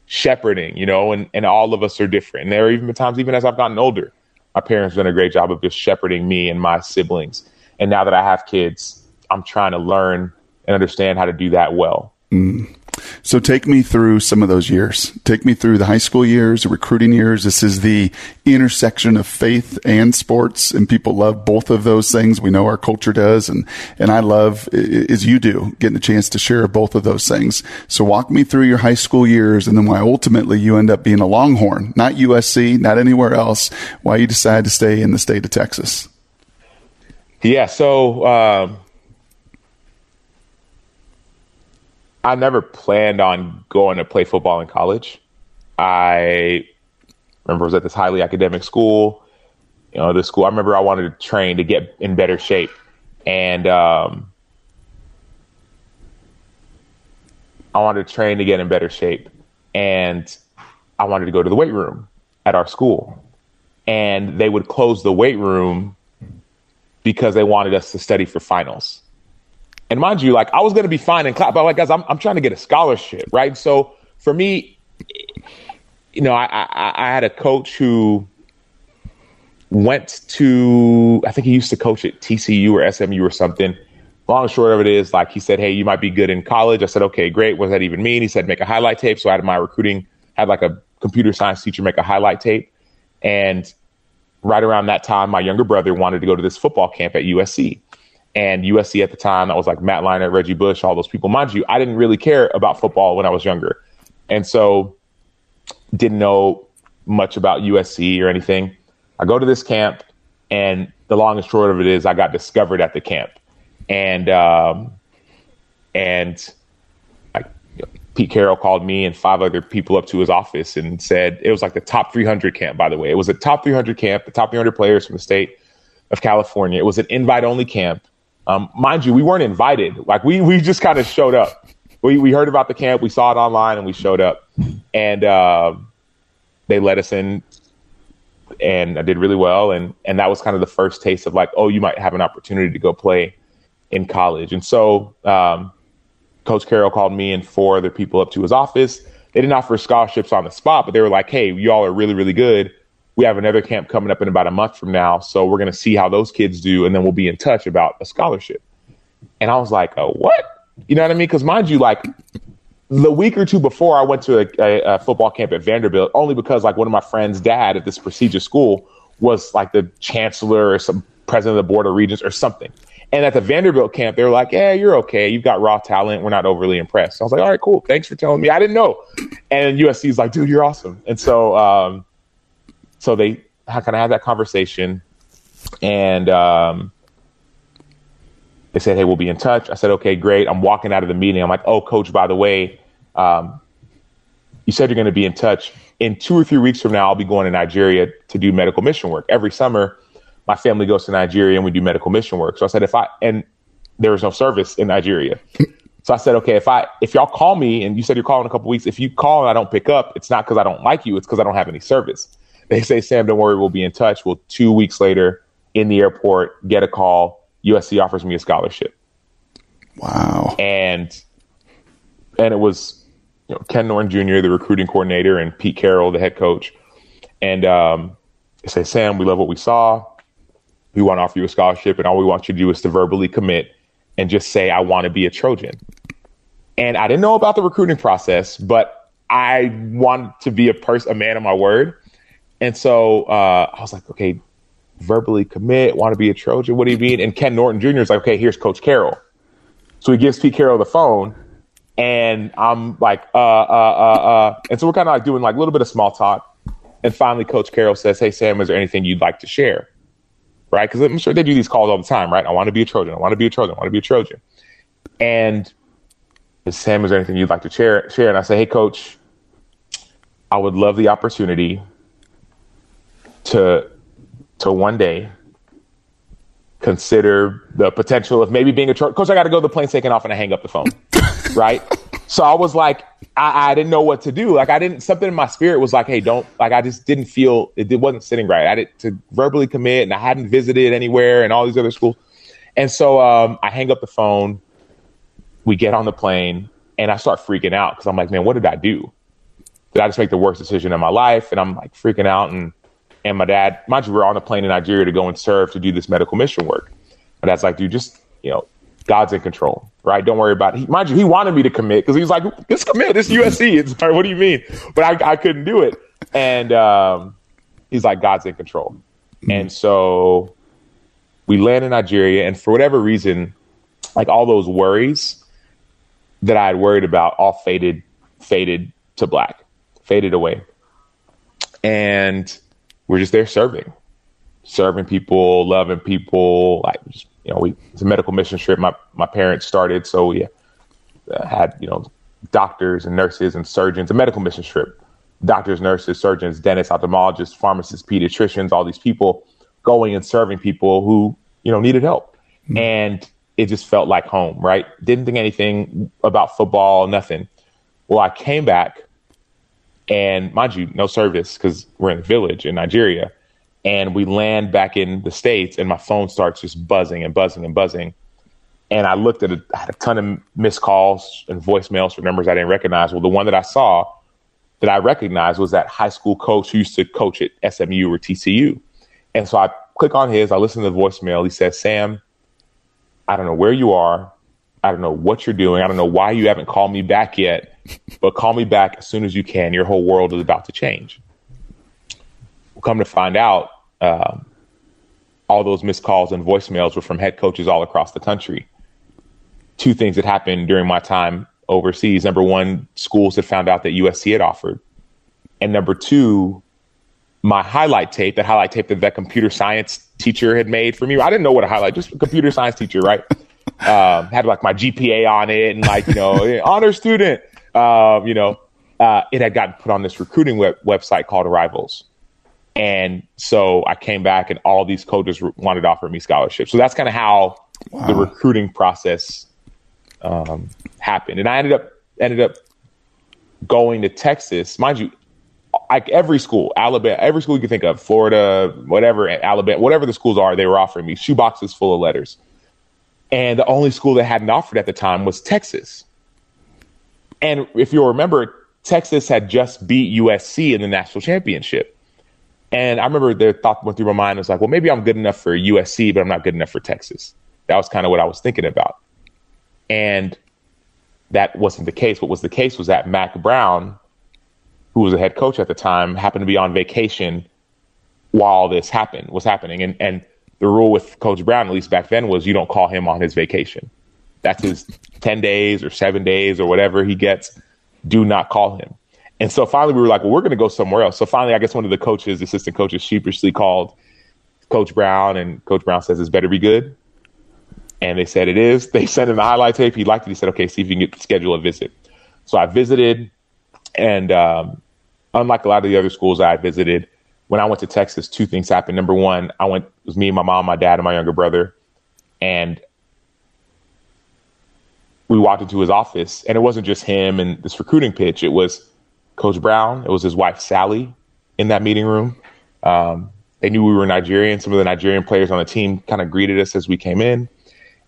[0.07, 2.45] shepherding, you know, and, and all of us are different.
[2.45, 4.13] And there are even been times, even as I've gotten older,
[4.57, 7.49] my parents done a great job of just shepherding me and my siblings.
[7.79, 10.33] And now that I have kids, I'm trying to learn
[10.67, 12.15] and understand how to do that well.
[12.33, 12.75] Mm.
[13.23, 15.13] So take me through some of those years.
[15.25, 17.45] Take me through the high school years, the recruiting years.
[17.45, 18.11] This is the
[18.45, 22.41] intersection of faith and sports, and people love both of those things.
[22.41, 23.67] We know our culture does, and
[23.99, 27.63] and I love as you do getting a chance to share both of those things.
[27.89, 31.03] So walk me through your high school years, and then why ultimately you end up
[31.03, 33.71] being a Longhorn, not USC, not anywhere else.
[34.03, 36.09] Why you decide to stay in the state of Texas.
[37.43, 37.67] Yeah.
[37.67, 38.27] So.
[38.27, 38.79] Um
[42.27, 45.21] I never planned on going to play football in college.
[45.79, 46.67] I
[47.45, 49.23] remember I was at this highly academic school.
[49.93, 50.45] You know, the school.
[50.45, 52.73] I remember I wanted to train to get in better shape,
[53.25, 54.33] and um,
[57.77, 59.29] I wanted to train to get in better shape,
[59.73, 60.37] and
[60.99, 62.09] I wanted to go to the weight room
[62.45, 63.23] at our school,
[63.87, 65.95] and they would close the weight room
[67.05, 69.01] because they wanted us to study for finals.
[69.91, 71.91] And mind you, like I was going to be fine in class, but like guys,
[71.91, 73.57] I'm I'm trying to get a scholarship, right?
[73.57, 74.77] So for me,
[76.13, 78.27] you know, I, I, I had a coach who
[79.71, 83.77] went to I think he used to coach at TCU or SMU or something.
[84.29, 86.43] Long and short of it is, like he said, "Hey, you might be good in
[86.43, 87.59] college." I said, "Okay, great.
[87.59, 89.55] What does that even mean?" He said, "Make a highlight tape." So I had my
[89.55, 92.73] recruiting had like a computer science teacher make a highlight tape,
[93.23, 93.73] and
[94.43, 97.23] right around that time, my younger brother wanted to go to this football camp at
[97.23, 97.81] USC
[98.37, 99.49] and USC at the time.
[99.49, 101.31] That was like Matt Leinart, Reggie Bush, all those people.
[101.31, 103.83] Mind you, I didn't really care about football when I was younger.
[104.29, 104.95] And so
[105.97, 106.67] didn't know
[107.07, 108.77] much about USC or anything.
[109.19, 110.03] I go to this camp,
[110.51, 113.31] and the long and short of it is I got discovered at the camp.
[113.89, 114.93] And, um,
[115.95, 116.53] and
[117.35, 120.77] I, you know, Pete Carroll called me and five other people up to his office
[120.77, 123.11] and said it was like the top 300 camp, by the way.
[123.11, 125.59] It was a top 300 camp, the top 300 players from the state
[126.11, 126.79] of California.
[126.79, 128.07] It was an invite only camp.
[128.47, 130.07] Um, mind you, we weren't invited.
[130.07, 131.69] Like we we just kind of showed up.
[132.03, 134.49] We we heard about the camp, we saw it online, and we showed up.
[134.95, 135.75] And uh,
[136.69, 137.43] they let us in,
[138.61, 139.73] and I did really well.
[139.73, 142.15] And and that was kind of the first taste of like, oh, you might have
[142.15, 143.35] an opportunity to go play
[143.91, 144.53] in college.
[144.53, 145.73] And so, um,
[146.45, 149.01] Coach Carroll called me and four other people up to his office.
[149.33, 152.15] They didn't offer scholarships on the spot, but they were like, hey, y'all are really
[152.15, 152.73] really good
[153.17, 155.19] we have another camp coming up in about a month from now.
[155.19, 156.85] So we're going to see how those kids do.
[156.85, 158.63] And then we'll be in touch about a scholarship.
[159.41, 160.69] And I was like, oh, what?
[160.87, 161.27] You know what I mean?
[161.27, 162.07] Because mind you, like
[162.89, 166.11] the week or two before I went to a, a, a, football camp at Vanderbilt,
[166.15, 168.87] only because like one of my friends' dad at this prestigious school
[169.19, 172.71] was like the chancellor or some president of the board of regents or something.
[173.13, 175.29] And at the Vanderbilt camp, they were like, "Yeah, you're okay.
[175.29, 176.23] You've got raw talent.
[176.23, 177.81] We're not overly impressed." So I was like, "All right, cool.
[177.89, 178.51] Thanks for telling me.
[178.51, 179.01] I didn't know."
[179.51, 182.05] And USC's like, "Dude, you're awesome." And so um,
[183.07, 185.01] so they kind of had that conversation,
[185.81, 186.91] and um,
[188.73, 191.09] they said, "Hey, we'll be in touch." I said, "Okay, great." I'm walking out of
[191.09, 191.41] the meeting.
[191.41, 192.81] I'm like, "Oh, coach, by the way,
[193.15, 193.61] um,
[194.65, 195.73] you said you're going to be in touch.
[196.01, 198.83] In two or three weeks from now, I'll be going to Nigeria to do medical
[198.83, 199.25] mission work.
[199.29, 199.97] Every summer,
[200.49, 202.59] my family goes to Nigeria and we do medical mission work.
[202.59, 203.45] So I said, if I and
[204.01, 205.39] there was no service in Nigeria."
[206.03, 208.45] So I said, okay, if I if y'all call me and you said you're calling
[208.45, 210.57] in a couple weeks, if you call and I don't pick up, it's not because
[210.57, 212.29] I don't like you, it's because I don't have any service.
[212.69, 214.25] They say, Sam, don't worry, we'll be in touch.
[214.25, 217.49] Well, two weeks later, in the airport, get a call.
[217.65, 218.97] USC offers me a scholarship.
[219.97, 220.57] Wow.
[220.59, 221.23] And
[222.39, 223.05] and it was
[223.49, 226.73] you know, Ken Norton Jr., the recruiting coordinator, and Pete Carroll, the head coach.
[227.41, 228.17] And um,
[228.63, 230.05] they say, Sam, we love what we saw.
[230.95, 232.81] We want to offer you a scholarship, and all we want you to do is
[232.83, 233.73] to verbally commit
[234.19, 235.79] and just say, I want to be a Trojan.
[236.79, 241.13] And I didn't know about the recruiting process, but I wanted to be a person,
[241.13, 241.95] a man of my word.
[242.61, 244.41] And so uh, I was like, okay,
[245.01, 246.77] verbally commit, want to be a Trojan.
[246.77, 247.21] What do you mean?
[247.21, 247.99] And Ken Norton Jr.
[247.99, 249.19] is like, okay, here's Coach Carroll.
[250.01, 251.35] So he gives Pete Carroll the phone,
[251.99, 254.61] and I'm like, uh, uh, uh, uh.
[254.71, 256.57] And so we're kind of like doing like a little bit of small talk.
[257.03, 259.89] And finally, Coach Carroll says, hey, Sam, is there anything you'd like to share?
[260.71, 260.89] Right?
[260.89, 262.45] Because I'm sure they do these calls all the time, right?
[262.45, 263.15] I want to be a Trojan.
[263.15, 263.75] I want to be a Trojan.
[263.75, 264.41] I want to be a Trojan.
[265.21, 265.73] And
[266.69, 268.11] Sam, is there anything you'd like to share?
[268.11, 268.29] Share?
[268.29, 269.19] And I say, hey, Coach,
[270.51, 271.81] I would love the opportunity
[273.47, 273.91] to
[274.59, 275.31] to one day
[276.81, 278.95] consider the potential of maybe being a.
[278.95, 279.61] Coach, I got to go.
[279.61, 280.87] The plane's taking off, and I hang up the phone.
[281.57, 281.83] right.
[282.29, 283.03] So I was like,
[283.37, 284.55] I, I, didn't know what to do.
[284.55, 285.01] Like I didn't.
[285.01, 286.47] Something in my spirit was like, hey, don't.
[286.59, 288.67] Like I just didn't feel it, it wasn't sitting right.
[288.67, 292.17] I did to verbally commit, and I hadn't visited anywhere, and all these other schools.
[292.77, 294.61] And so um, I hang up the phone.
[295.65, 298.53] We get on the plane, and I start freaking out because I'm like, man, what
[298.53, 299.13] did I do?
[299.93, 301.53] Did I just make the worst decision in my life?
[301.53, 302.73] And I'm like freaking out and
[303.27, 305.73] and my dad, mind you, we're on a plane in Nigeria to go and serve
[305.73, 306.93] to do this medical mission work.
[307.43, 308.67] My dad's like, dude, just, you know,
[309.07, 310.25] God's in control, right?
[310.25, 310.81] Don't worry about it.
[310.81, 313.15] He, mind you, he wanted me to commit because he was like, "Let's commit.
[313.15, 314.65] This USC." It's like, what do you mean?
[314.95, 315.95] But I, I couldn't do it,
[316.35, 317.37] and um,
[317.91, 318.97] he's like, "God's in control,"
[319.43, 319.51] mm-hmm.
[319.53, 320.55] and so
[321.47, 323.55] we land in Nigeria, and for whatever reason,
[324.17, 325.45] like all those worries
[326.43, 328.03] that I had worried about, all faded,
[328.41, 329.63] faded to black,
[330.03, 330.63] faded away,
[331.85, 332.59] and
[333.09, 333.93] we're just there serving,
[334.65, 338.79] serving people, loving people, like just you know, we it's a medical mission trip.
[338.79, 340.47] My my parents started, so we
[341.31, 342.11] uh, had you know
[342.51, 344.11] doctors and nurses and surgeons.
[344.11, 345.01] A medical mission trip,
[345.45, 349.47] doctors, nurses, surgeons, dentists, ophthalmologists, pharmacists, pediatricians, all these people
[349.85, 352.79] going and serving people who you know needed help, mm-hmm.
[352.79, 354.59] and it just felt like home.
[354.59, 354.85] Right?
[355.05, 357.47] Didn't think anything about football, nothing.
[358.09, 359.03] Well, I came back,
[360.09, 363.33] and mind you, no service because we're in the village in Nigeria
[363.85, 367.65] and we land back in the states and my phone starts just buzzing and buzzing
[367.65, 368.15] and buzzing.
[368.91, 372.23] And i looked at a, I had a ton of missed calls and voicemails for
[372.23, 373.13] numbers i didn't recognize.
[373.13, 374.05] Well the one that i saw
[374.81, 378.19] that i recognized was that high school coach who used to coach at smu or
[378.19, 378.81] tcu
[379.35, 381.43] and so i click on his i listen to the voicemail.
[381.43, 382.23] He says sam
[383.27, 384.33] i don't know where you are
[384.87, 387.37] i don't know what you're doing i don't know why you haven't called me back
[387.37, 387.79] yet
[388.21, 390.73] but call me back as soon as you can your whole world is about to
[390.73, 391.21] change
[392.77, 393.71] We'll come to find out
[394.03, 394.45] um,
[395.49, 398.69] all those missed calls and voicemails were from head coaches all across the country.
[399.79, 402.23] Two things that happened during my time overseas.
[402.23, 404.79] Number one, schools had found out that USC had offered.
[405.63, 406.63] And number two,
[407.41, 411.19] my highlight tape, that highlight tape that that computer science teacher had made for me.
[411.19, 413.25] I didn't know what a highlight, just a computer science teacher, right?
[413.81, 417.43] Um, had like my GPA on it and like, you know, honor student,
[417.75, 418.59] um, you know,
[419.01, 422.05] uh, it had gotten put on this recruiting web- website called Rivals.
[422.75, 426.71] And so I came back, and all these coaches wanted to offer me scholarships.
[426.71, 427.57] So that's kind of how
[427.91, 428.07] wow.
[428.07, 429.47] the recruiting process
[430.21, 431.41] um, happened.
[431.41, 432.57] And I ended up ended up
[433.67, 435.11] going to Texas, mind you.
[435.91, 440.13] Like every school, Alabama, every school you can think of, Florida, whatever, Alabama, whatever the
[440.13, 442.39] schools are, they were offering me shoeboxes full of letters.
[443.33, 446.05] And the only school that hadn't offered at the time was Texas.
[447.43, 451.97] And if you'll remember, Texas had just beat USC in the national championship.
[452.73, 454.39] And I remember the thought went through my mind.
[454.39, 456.81] was like, well, maybe I'm good enough for USC, but I'm not good enough for
[456.81, 457.35] Texas.
[457.67, 458.97] That was kind of what I was thinking about.
[459.91, 460.37] And
[461.31, 462.21] that wasn't the case.
[462.23, 463.99] What was the case was that Mack Brown,
[464.95, 467.47] who was a head coach at the time, happened to be on vacation
[468.33, 469.83] while this happened was happening.
[469.83, 470.25] And and
[470.59, 473.21] the rule with Coach Brown, at least back then, was you don't call him on
[473.21, 473.91] his vacation.
[474.43, 474.87] That's his
[475.21, 477.59] ten days or seven days or whatever he gets.
[478.07, 478.95] Do not call him.
[479.39, 481.19] And so finally, we were like, well, we're going to go somewhere else.
[481.19, 483.95] So finally, I guess one of the coaches, assistant coaches, sheepishly called
[484.71, 486.97] Coach Brown, and Coach Brown says, "It's better be good."
[488.01, 488.91] And they said it is.
[488.93, 489.95] They sent him the highlight tape.
[489.95, 490.31] He liked it.
[490.31, 491.93] He said, "Okay, see if you can get schedule a visit."
[492.47, 493.31] So I visited,
[493.95, 494.83] and um,
[495.35, 497.09] unlike a lot of the other schools I visited,
[497.49, 498.97] when I went to Texas, two things happened.
[498.97, 501.33] Number one, I went it was me, and my mom, my dad, and my younger
[501.33, 501.75] brother,
[502.41, 502.81] and
[505.29, 508.43] we walked into his office, and it wasn't just him and this recruiting pitch.
[508.43, 508.89] It was
[509.37, 510.05] Coach Brown.
[510.05, 511.13] It was his wife Sally
[511.59, 512.37] in that meeting room.
[512.83, 513.31] Um,
[513.61, 514.61] they knew we were Nigerian.
[514.61, 517.21] Some of the Nigerian players on the team kind of greeted us as we came
[517.21, 517.49] in,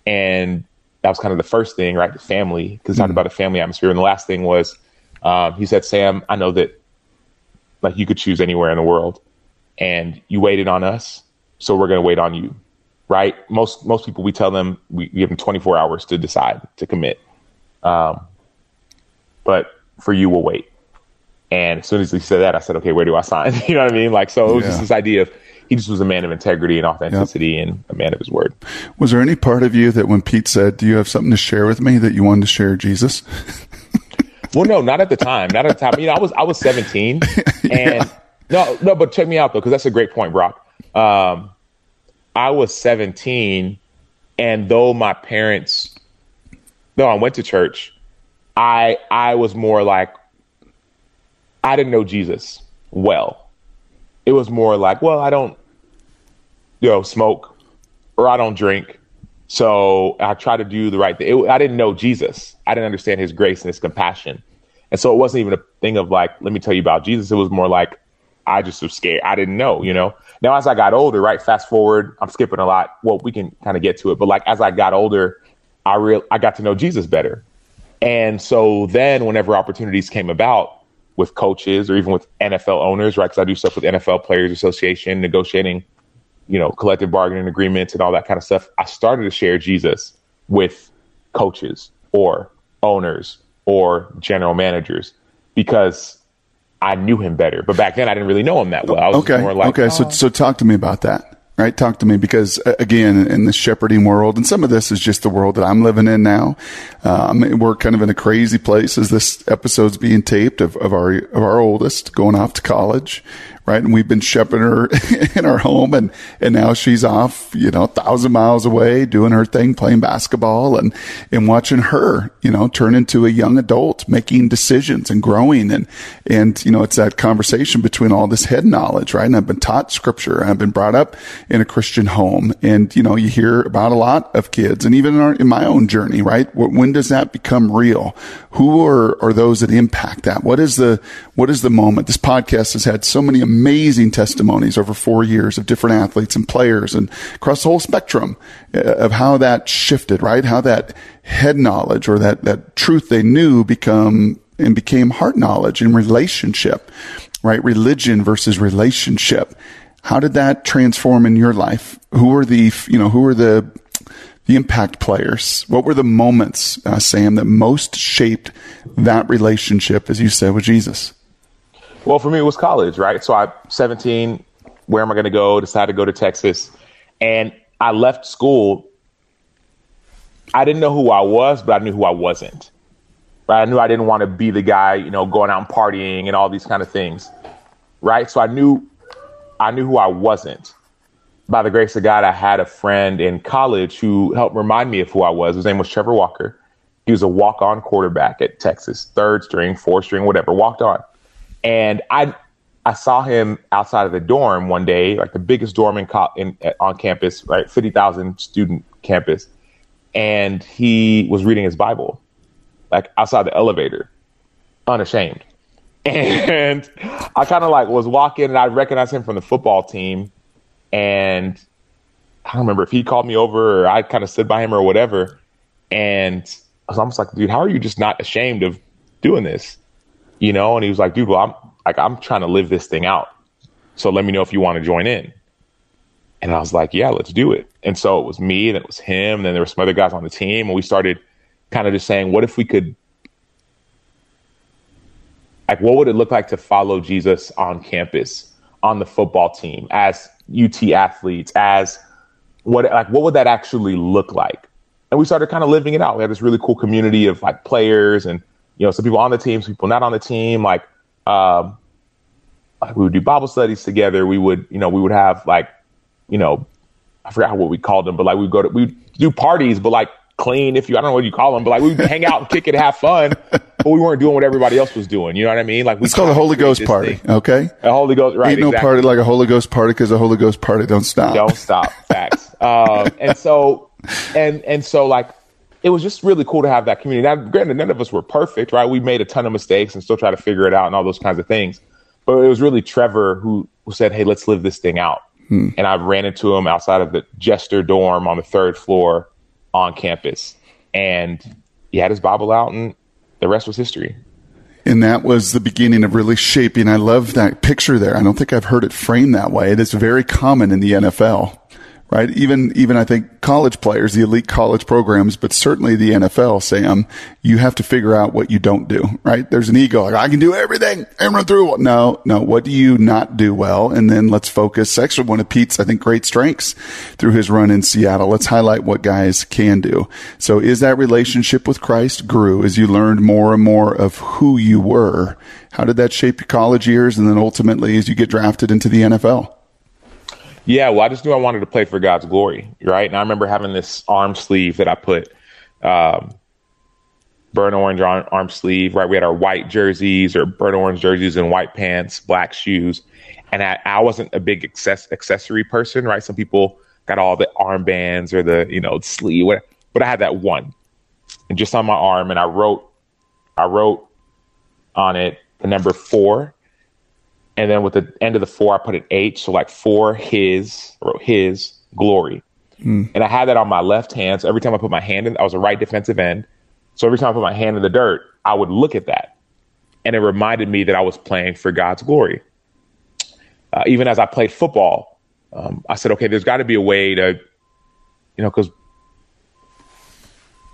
[0.06, 0.64] and
[1.02, 2.12] that was kind of the first thing, right?
[2.12, 3.02] The family, because mm-hmm.
[3.02, 3.90] talking about a family atmosphere.
[3.90, 4.76] And the last thing was,
[5.22, 6.80] um, he said, "Sam, I know that
[7.82, 9.20] like you could choose anywhere in the world,
[9.78, 11.22] and you waited on us,
[11.58, 12.54] so we're going to wait on you."
[13.08, 13.34] Right?
[13.50, 17.18] Most most people, we tell them we give them 24 hours to decide to commit,
[17.82, 18.20] um,
[19.44, 20.70] but for you, we'll wait.
[21.50, 23.54] And as soon as he said that, I said, okay, where do I sign?
[23.68, 24.12] you know what I mean?
[24.12, 24.70] Like, so it was yeah.
[24.70, 25.32] just this idea of
[25.68, 27.68] he just was a man of integrity and authenticity yep.
[27.68, 28.54] and a man of his word.
[28.98, 31.36] Was there any part of you that when Pete said, do you have something to
[31.36, 33.22] share with me that you wanted to share Jesus?
[34.54, 35.50] well, no, not at the time.
[35.52, 36.00] Not at the time.
[36.00, 37.20] You know, I was, I was 17
[37.64, 38.08] and yeah.
[38.50, 40.66] No, no, but check me out though, because that's a great point, Brock.
[40.94, 41.50] Um,
[42.34, 43.78] I was 17
[44.38, 45.94] and though my parents,
[46.96, 47.92] though I went to church,
[48.56, 50.14] I, I was more like,
[51.64, 53.50] I didn't know Jesus well.
[54.24, 55.58] It was more like, well, I don't,
[56.80, 57.56] you know, smoke
[58.16, 58.98] or I don't drink.
[59.48, 61.26] So I try to do the right thing.
[61.26, 62.54] It, I didn't know Jesus.
[62.66, 64.42] I didn't understand his grace and his compassion.
[64.90, 67.30] And so it wasn't even a thing of like, let me tell you about Jesus.
[67.30, 67.98] It was more like,
[68.48, 69.20] I just was scared.
[69.22, 70.14] I didn't know, you know.
[70.42, 72.96] Now as I got older, right, fast forward, I'm skipping a lot.
[73.02, 75.42] Well, we can kind of get to it, but like as I got older,
[75.86, 77.44] I real I got to know Jesus better.
[78.00, 80.78] And so then whenever opportunities came about,
[81.18, 83.26] with coaches or even with NFL owners, right?
[83.26, 85.84] Because I do stuff with NFL Players Association, negotiating,
[86.46, 88.68] you know, collective bargaining agreements and all that kind of stuff.
[88.78, 90.92] I started to share Jesus with
[91.32, 92.52] coaches or
[92.84, 95.12] owners or general managers
[95.56, 96.18] because
[96.80, 97.62] I knew him better.
[97.62, 99.16] But back then I didn't really know him that well.
[99.16, 99.42] okay.
[99.42, 99.86] Like, okay.
[99.86, 99.88] Oh.
[99.88, 101.76] So, so talk to me about that right?
[101.76, 105.22] Talk to me because again, in the shepherding world, and some of this is just
[105.22, 106.56] the world that I'm living in now.
[107.04, 110.92] Um, we're kind of in a crazy place as this episode's being taped of, of
[110.92, 113.24] our of our oldest going off to college,
[113.68, 113.84] right?
[113.84, 114.88] And we've been shepherding her
[115.38, 119.30] in our home and, and now she's off, you know, a thousand miles away doing
[119.32, 120.94] her thing, playing basketball and,
[121.30, 125.70] and watching her, you know, turn into a young adult, making decisions and growing.
[125.70, 125.86] And,
[126.26, 129.26] and, you know, it's that conversation between all this head knowledge, right?
[129.26, 130.42] And I've been taught scripture.
[130.42, 131.14] I've been brought up
[131.50, 132.54] in a Christian home.
[132.62, 135.46] And, you know, you hear about a lot of kids and even in, our, in
[135.46, 136.48] my own journey, right?
[136.56, 138.16] When does that become real?
[138.52, 140.42] Who are, are those that impact that?
[140.42, 141.02] What is the,
[141.38, 142.08] what is the moment?
[142.08, 146.48] This podcast has had so many amazing testimonies over four years of different athletes and
[146.48, 148.36] players and across the whole spectrum
[148.74, 150.44] uh, of how that shifted, right?
[150.44, 155.80] How that head knowledge or that, that truth they knew become and became heart knowledge
[155.80, 156.90] and relationship,
[157.44, 157.62] right?
[157.62, 159.54] Religion versus relationship.
[160.02, 162.00] How did that transform in your life?
[162.10, 163.70] Who were the, you know, who were the,
[164.46, 165.62] the impact players?
[165.68, 168.50] What were the moments, uh, Sam, that most shaped
[168.96, 171.14] that relationship, as you said, with Jesus?
[172.04, 173.22] Well, for me, it was college, right?
[173.22, 174.42] So I, 17,
[174.86, 175.60] where am I going to go?
[175.60, 176.70] Decided to go to Texas.
[177.20, 178.88] And I left school.
[180.54, 182.70] I didn't know who I was, but I knew who I wasn't.
[183.48, 183.62] Right?
[183.62, 186.26] I knew I didn't want to be the guy, you know, going out and partying
[186.26, 187.30] and all these kind of things.
[188.00, 188.30] Right?
[188.30, 188.88] So I knew
[189.60, 190.72] I knew who I wasn't.
[191.48, 195.00] By the grace of God, I had a friend in college who helped remind me
[195.00, 195.56] of who I was.
[195.56, 196.60] His name was Trevor Walker.
[197.06, 201.02] He was a walk-on quarterback at Texas, third string, fourth string, whatever, walked on.
[201.64, 202.34] And I
[202.86, 206.56] I saw him outside of the dorm one day, like the biggest dorm in, in
[206.64, 209.46] uh, on campus, right, fifty thousand student campus,
[210.14, 212.20] and he was reading his Bible,
[212.90, 214.10] like outside the elevator,
[214.86, 215.44] unashamed.
[216.06, 216.90] And
[217.36, 220.32] I kind of like was walking, and I recognized him from the football team,
[220.90, 221.60] and
[222.46, 224.72] I don't remember if he called me over or I kind of stood by him
[224.72, 225.38] or whatever,
[225.90, 226.42] and
[226.88, 228.78] I was almost like, dude, how are you just not ashamed of
[229.20, 229.76] doing this?
[230.38, 232.86] You know, and he was like, dude, well, I'm like, I'm trying to live this
[232.86, 233.28] thing out.
[233.96, 235.32] So let me know if you want to join in.
[236.40, 237.68] And I was like, yeah, let's do it.
[237.82, 239.92] And so it was me, and it was him, and then there were some other
[239.92, 241.18] guys on the team, and we started
[241.70, 242.94] kind of just saying, what if we could,
[245.68, 249.88] like, what would it look like to follow Jesus on campus, on the football team,
[249.90, 251.98] as UT athletes, as
[252.62, 254.68] what, like, what would that actually look like?
[255.10, 256.16] And we started kind of living it out.
[256.16, 258.42] We had this really cool community of like players and
[258.78, 260.62] you know, some people on the team, some people not on the team.
[260.62, 260.88] Like,
[261.26, 261.76] um,
[262.80, 264.26] like we would do Bible studies together.
[264.26, 265.68] We would, you know, we would have like,
[266.28, 266.66] you know,
[267.24, 269.90] I forgot what we called them, but like we'd go to, we'd do parties, but
[269.90, 272.24] like clean, if you, I don't know what you call them, but like we'd hang
[272.24, 275.34] out and kick it, have fun, but we weren't doing what everybody else was doing.
[275.34, 275.84] You know what I mean?
[275.84, 277.16] Like we it's called a Holy Ghost party.
[277.16, 277.30] Thing.
[277.30, 277.70] Okay.
[277.82, 278.52] A Holy Ghost, right.
[278.52, 278.86] Ain't no exactly.
[278.86, 281.34] party like a Holy Ghost party because a Holy Ghost party don't stop.
[281.34, 281.92] Don't stop.
[282.06, 282.54] Facts.
[282.60, 283.90] um, and so,
[284.36, 285.30] and, and so like
[285.82, 287.26] it was just really cool to have that community.
[287.26, 288.88] Now, granted, none of us were perfect, right?
[288.88, 291.04] We made a ton of mistakes and still try to figure it out and all
[291.04, 291.80] those kinds of things.
[292.26, 295.22] But it was really Trevor who, who said, Hey, let's live this thing out.
[295.48, 295.70] Hmm.
[295.78, 299.30] And I ran into him outside of the Jester dorm on the third floor
[299.72, 300.56] on campus.
[300.92, 301.56] And
[301.92, 302.94] he had his Bible out, and
[303.40, 304.16] the rest was history.
[304.84, 306.88] And that was the beginning of really shaping.
[306.88, 308.16] I love that picture there.
[308.16, 309.70] I don't think I've heard it framed that way.
[309.70, 311.58] It is very common in the NFL
[312.10, 312.30] right?
[312.30, 317.06] Even, even I think college players, the elite college programs, but certainly the NFL, Sam,
[317.42, 319.50] you have to figure out what you don't do, right?
[319.50, 321.78] There's an ego, like I can do everything and run through.
[321.78, 322.40] No, no.
[322.40, 323.90] What do you not do well?
[323.90, 324.98] And then let's focus.
[324.98, 326.72] Actually, one of Pete's, I think, great strengths
[327.16, 328.28] through his run in Seattle.
[328.28, 330.08] Let's highlight what guys can do.
[330.38, 334.56] So is that relationship with Christ grew as you learned more and more of who
[334.56, 335.36] you were?
[335.72, 337.18] How did that shape your college years?
[337.18, 339.57] And then ultimately as you get drafted into the NFL?
[340.68, 343.08] Yeah, well, I just knew I wanted to play for God's glory, right?
[343.08, 345.32] And I remember having this arm sleeve that I put
[345.82, 346.34] um,
[347.54, 349.08] burnt orange arm, arm sleeve, right?
[349.08, 353.00] We had our white jerseys or burnt orange jerseys and white pants, black shoes.
[353.50, 356.22] And I, I wasn't a big access, accessory person, right?
[356.22, 359.64] Some people got all the armbands or the, you know, sleeve, whatever.
[359.94, 360.74] but I had that one
[361.48, 362.30] and just on my arm.
[362.30, 362.86] And I wrote,
[363.56, 364.06] I wrote
[364.94, 366.52] on it the number four
[367.58, 370.14] and then with the end of the four, I put an H, so like for
[370.14, 372.40] his, or his glory.
[372.80, 373.10] Mm.
[373.16, 374.40] And I had that on my left hand.
[374.40, 376.46] So every time I put my hand in, I was a right defensive end.
[376.94, 379.36] So every time I put my hand in the dirt, I would look at that.
[380.04, 382.40] And it reminded me that I was playing for God's glory.
[383.72, 385.20] Uh, even as I played football,
[385.52, 387.40] um, I said, okay, there's got to be a way to,
[388.36, 388.70] you know, because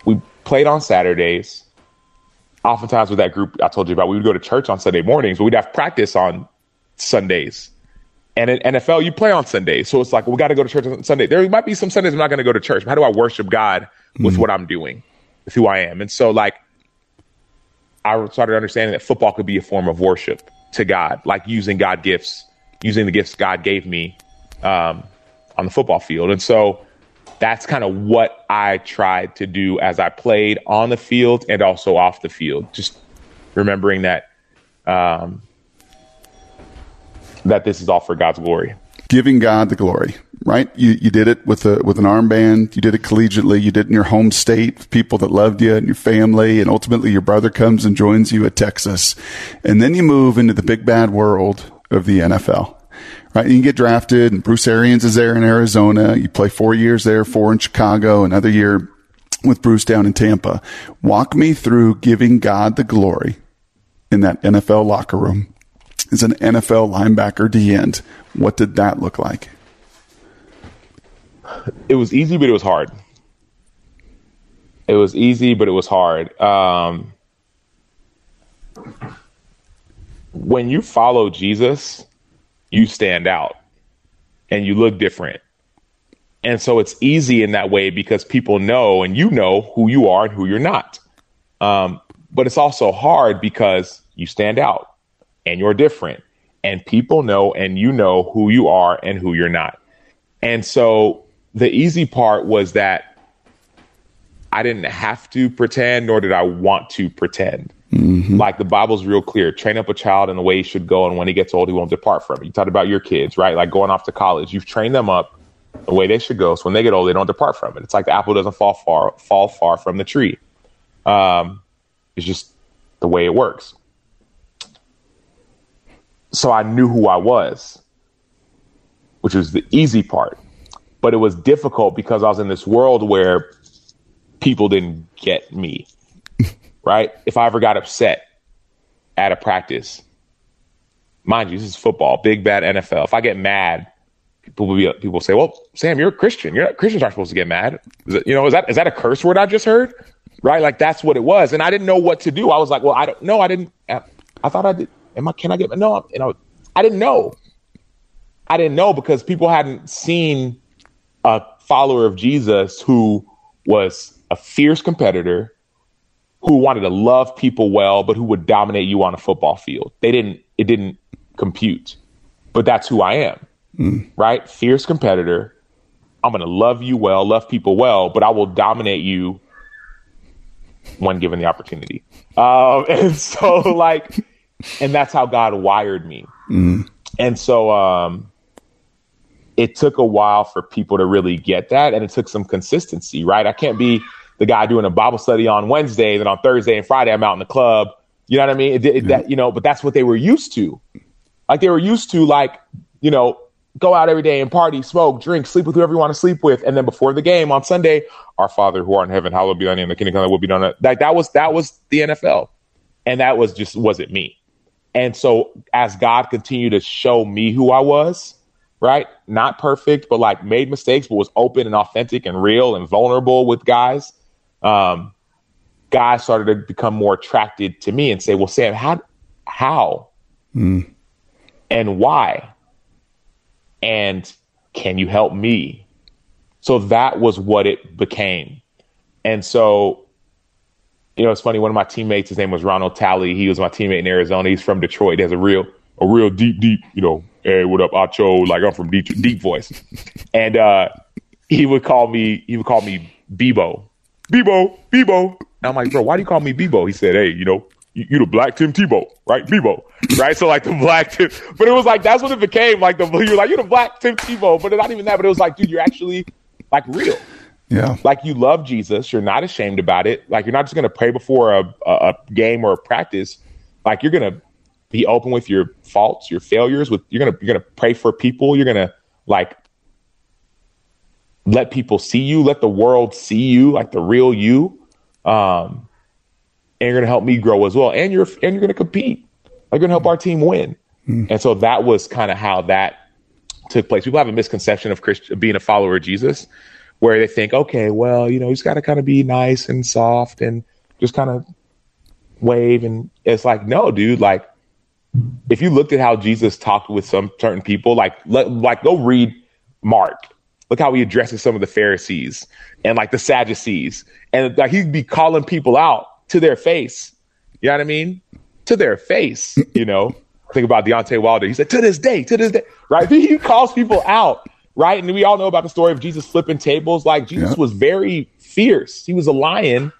[0.04, 1.64] we played on Saturdays.
[2.62, 5.00] Oftentimes with that group I told you about, we would go to church on Sunday
[5.00, 6.46] mornings, but we'd have practice on
[6.96, 7.70] Sundays.
[8.36, 9.88] And in NFL, you play on Sundays.
[9.88, 11.26] So it's like, we got to go to church on Sunday.
[11.26, 12.84] There might be some Sundays I'm not going to go to church.
[12.84, 15.02] How do I worship God with mm what I'm doing,
[15.44, 16.00] with who I am?
[16.00, 16.54] And so, like,
[18.04, 21.78] I started understanding that football could be a form of worship to God, like using
[21.78, 22.44] God gifts,
[22.82, 24.16] using the gifts God gave me
[24.62, 25.04] um,
[25.56, 26.30] on the football field.
[26.30, 26.84] And so
[27.38, 31.62] that's kind of what I tried to do as I played on the field and
[31.62, 32.72] also off the field.
[32.72, 32.98] Just
[33.54, 34.30] remembering that
[34.86, 35.42] um,
[37.44, 38.74] that this is all for God's glory.
[39.08, 40.70] Giving God the glory, right?
[40.76, 42.74] You you did it with a with an armband.
[42.74, 43.60] You did it collegiately.
[43.60, 46.70] You did it in your home state, people that loved you and your family, and
[46.70, 49.14] ultimately your brother comes and joins you at Texas,
[49.62, 52.76] and then you move into the big bad world of the NFL.
[53.34, 56.16] Right, And you get drafted, and Bruce Arians is there in Arizona.
[56.16, 58.88] You play four years there, four in Chicago, another year
[59.42, 60.62] with Bruce down in Tampa.
[61.02, 63.36] Walk me through giving God the glory
[64.10, 65.53] in that NFL locker room
[66.12, 68.02] as an NFL linebacker D end.
[68.34, 69.50] What did that look like?
[71.88, 72.90] It was easy, but it was hard.
[74.86, 76.38] It was easy, but it was hard.
[76.40, 77.12] Um,
[80.32, 82.04] when you follow Jesus,
[82.70, 83.56] you stand out
[84.50, 85.40] and you look different.
[86.42, 90.08] And so it's easy in that way because people know and you know who you
[90.08, 90.98] are and who you're not.
[91.60, 94.93] Um, but it's also hard because you stand out
[95.46, 96.22] and you're different.
[96.62, 99.80] And people know and you know who you are and who you're not.
[100.40, 103.18] And so the easy part was that
[104.52, 107.72] I didn't have to pretend, nor did I want to pretend.
[107.92, 108.38] Mm-hmm.
[108.38, 111.06] Like the Bible's real clear train up a child in the way he should go,
[111.06, 112.46] and when he gets old, he won't depart from it.
[112.46, 113.54] You talked about your kids, right?
[113.54, 114.52] Like going off to college.
[114.52, 115.38] You've trained them up
[115.86, 116.54] the way they should go.
[116.54, 117.82] So when they get old, they don't depart from it.
[117.84, 120.38] It's like the apple doesn't fall far fall far from the tree.
[121.06, 121.62] Um,
[122.16, 122.52] it's just
[123.00, 123.74] the way it works
[126.34, 127.80] so I knew who I was,
[129.20, 130.38] which was the easy part.
[131.00, 133.50] But it was difficult because I was in this world where
[134.40, 135.86] people didn't get me.
[136.84, 137.12] right?
[137.26, 138.26] If I ever got upset
[139.16, 140.02] at a practice,
[141.24, 143.04] mind you, this is football, big bad NFL.
[143.04, 143.86] If I get mad,
[144.42, 146.54] people will be people say, "Well, Sam, you're a Christian.
[146.54, 148.86] You're not, Christians aren't supposed to get mad." It, you know, is that is that
[148.86, 149.92] a curse word I just heard?
[150.42, 150.60] Right?
[150.60, 152.50] Like that's what it was, and I didn't know what to do.
[152.50, 153.40] I was like, "Well, I don't know.
[153.40, 153.72] I didn't.
[153.88, 155.32] I thought I did." Am I?
[155.32, 155.76] Can I get?
[155.76, 156.34] No, you know,
[156.76, 157.34] I didn't know.
[158.48, 160.60] I didn't know because people hadn't seen
[161.24, 163.26] a follower of Jesus who
[163.66, 165.54] was a fierce competitor,
[166.42, 169.92] who wanted to love people well, but who would dominate you on a football field.
[170.00, 170.40] They didn't.
[170.58, 170.98] It didn't
[171.36, 171.96] compute.
[172.52, 173.46] But that's who I am,
[173.76, 174.10] mm.
[174.16, 174.48] right?
[174.48, 175.54] Fierce competitor.
[176.22, 179.40] I'm going to love you well, love people well, but I will dominate you
[180.98, 182.02] when given the opportunity.
[182.36, 184.24] Um, and so, like
[184.80, 186.26] and that's how God wired me.
[186.50, 186.88] Mm.
[187.18, 188.30] And so um,
[189.56, 193.24] it took a while for people to really get that, and it took some consistency,
[193.24, 193.46] right?
[193.46, 194.00] I can't be
[194.38, 197.34] the guy doing a Bible study on Wednesday, then on Thursday and Friday I'm out
[197.34, 197.88] in the club.
[198.26, 198.72] You know what I mean?
[198.74, 200.80] It, it, that, you know, but that's what they were used to.
[201.48, 202.60] Like they were used to, like
[203.00, 203.38] you know,
[203.78, 206.42] go out every day and party, smoke, drink, sleep with whoever you want to sleep
[206.42, 208.02] with, and then before the game on Sunday,
[208.38, 210.46] our Father who art in heaven, hallowed be thy name, the kingdom come, will be
[210.46, 210.72] done.
[210.80, 212.48] Like that was that was the NFL,
[213.06, 214.38] and that was just wasn't me.
[214.94, 218.34] And so as God continued to show me who I was,
[218.80, 219.06] right?
[219.26, 223.46] Not perfect, but like made mistakes, but was open and authentic and real and vulnerable
[223.46, 224.12] with guys.
[224.62, 225.12] Um,
[225.90, 229.00] guys started to become more attracted to me and say, well, Sam, how,
[229.46, 230.08] how
[230.54, 230.88] mm.
[231.70, 232.48] and why?
[233.82, 234.32] And
[234.72, 235.86] can you help me?
[236.60, 238.60] So that was what it became.
[239.24, 240.03] And so
[241.16, 241.58] you know, it's funny.
[241.58, 243.34] One of my teammates, his name was Ronald Talley.
[243.34, 244.48] He was my teammate in Arizona.
[244.48, 245.18] He's from Detroit.
[245.18, 245.64] He has a real,
[246.00, 248.46] a real deep, deep, you know, hey, what up, Acho?
[248.46, 249.72] Like I'm from deep, deep voice.
[250.34, 250.88] And uh,
[251.48, 253.84] he would call me, he would call me Bebo,
[254.32, 255.38] Bebo, Bebo.
[255.38, 256.88] And I'm like, bro, why do you call me Bebo?
[256.88, 259.46] He said, hey, you know, you, you the black Tim Tebow, right?
[259.46, 259.82] Bebo,
[260.18, 260.36] right?
[260.36, 262.80] So like the black Tim, but it was like that's what it became.
[262.80, 265.16] Like the you're like you're the black Tim Tebow, but it's not even that.
[265.16, 266.26] But it was like, dude, you're actually
[266.72, 267.16] like real.
[267.68, 267.96] Yeah.
[268.04, 269.12] Like you love Jesus.
[269.12, 270.28] You're not ashamed about it.
[270.30, 273.38] Like you're not just going to pray before a, a, a, game or a practice.
[273.84, 274.42] Like you're going to
[274.94, 276.88] be open with your faults, your failures.
[276.88, 278.54] With you're gonna you're gonna pray for people.
[278.54, 278.94] You're gonna
[279.26, 279.58] like
[281.46, 282.44] let people see you.
[282.44, 284.78] Let the world see you, like the real you.
[285.24, 285.88] Um,
[286.80, 287.90] and you're gonna help me grow as well.
[287.90, 289.26] And you're and you're gonna compete.
[289.44, 290.76] Like you're gonna help our team win.
[291.08, 291.28] Mm.
[291.28, 293.10] And so that was kind of how that
[293.70, 294.04] took place.
[294.04, 296.46] People have a misconception of Christ- being a follower of Jesus
[297.04, 299.84] where they think, okay, well, you know, he's got to kind of be nice and
[299.84, 300.64] soft and
[300.98, 301.44] just kind of
[302.40, 302.82] wave.
[302.82, 304.48] And it's like, no, dude, like
[305.50, 309.34] if you looked at how Jesus talked with some certain people, like, like go read
[309.82, 310.28] Mark.
[310.70, 312.46] Look how he addresses some of the Pharisees
[312.86, 314.06] and like the Sadducees.
[314.32, 317.14] And like he'd be calling people out to their face.
[317.60, 318.22] You know what I mean?
[318.64, 320.16] To their face, you know.
[320.54, 321.46] Think about Deontay Wilder.
[321.46, 323.06] He said, to this day, to this day, right?
[323.10, 325.02] He calls people out, right?
[325.02, 327.06] And we all know about the story of Jesus flipping tables.
[327.06, 327.56] Like Jesus yeah.
[327.56, 329.04] was very fierce.
[329.04, 329.92] He was a lion,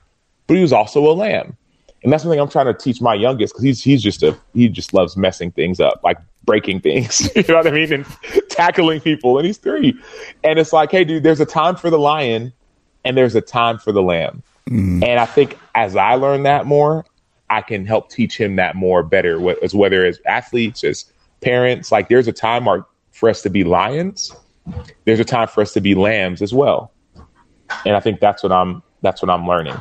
[0.47, 1.57] but he was also a lamb.
[2.03, 4.69] And that's something I'm trying to teach my youngest because he's he's just a he
[4.69, 7.31] just loves messing things up, like breaking things.
[7.37, 7.93] you know what I mean?
[7.93, 8.07] And
[8.51, 9.39] tackling people.
[9.39, 9.99] And he's three.
[10.43, 12.53] And it's like, hey, dude, there's a time for the lion
[13.05, 14.43] and there's a time for the lamb.
[14.69, 15.05] Mm.
[15.05, 17.05] And I think as I learn that more,
[17.51, 21.05] I can help teach him that more better, as whether as athletes, as
[21.41, 21.93] parents.
[21.93, 22.67] Like there's a time
[23.13, 24.35] for us to be lions.
[25.05, 26.93] There's a time for us to be lambs as well.
[27.85, 29.77] And I think that's what I'm that's what I'm learning.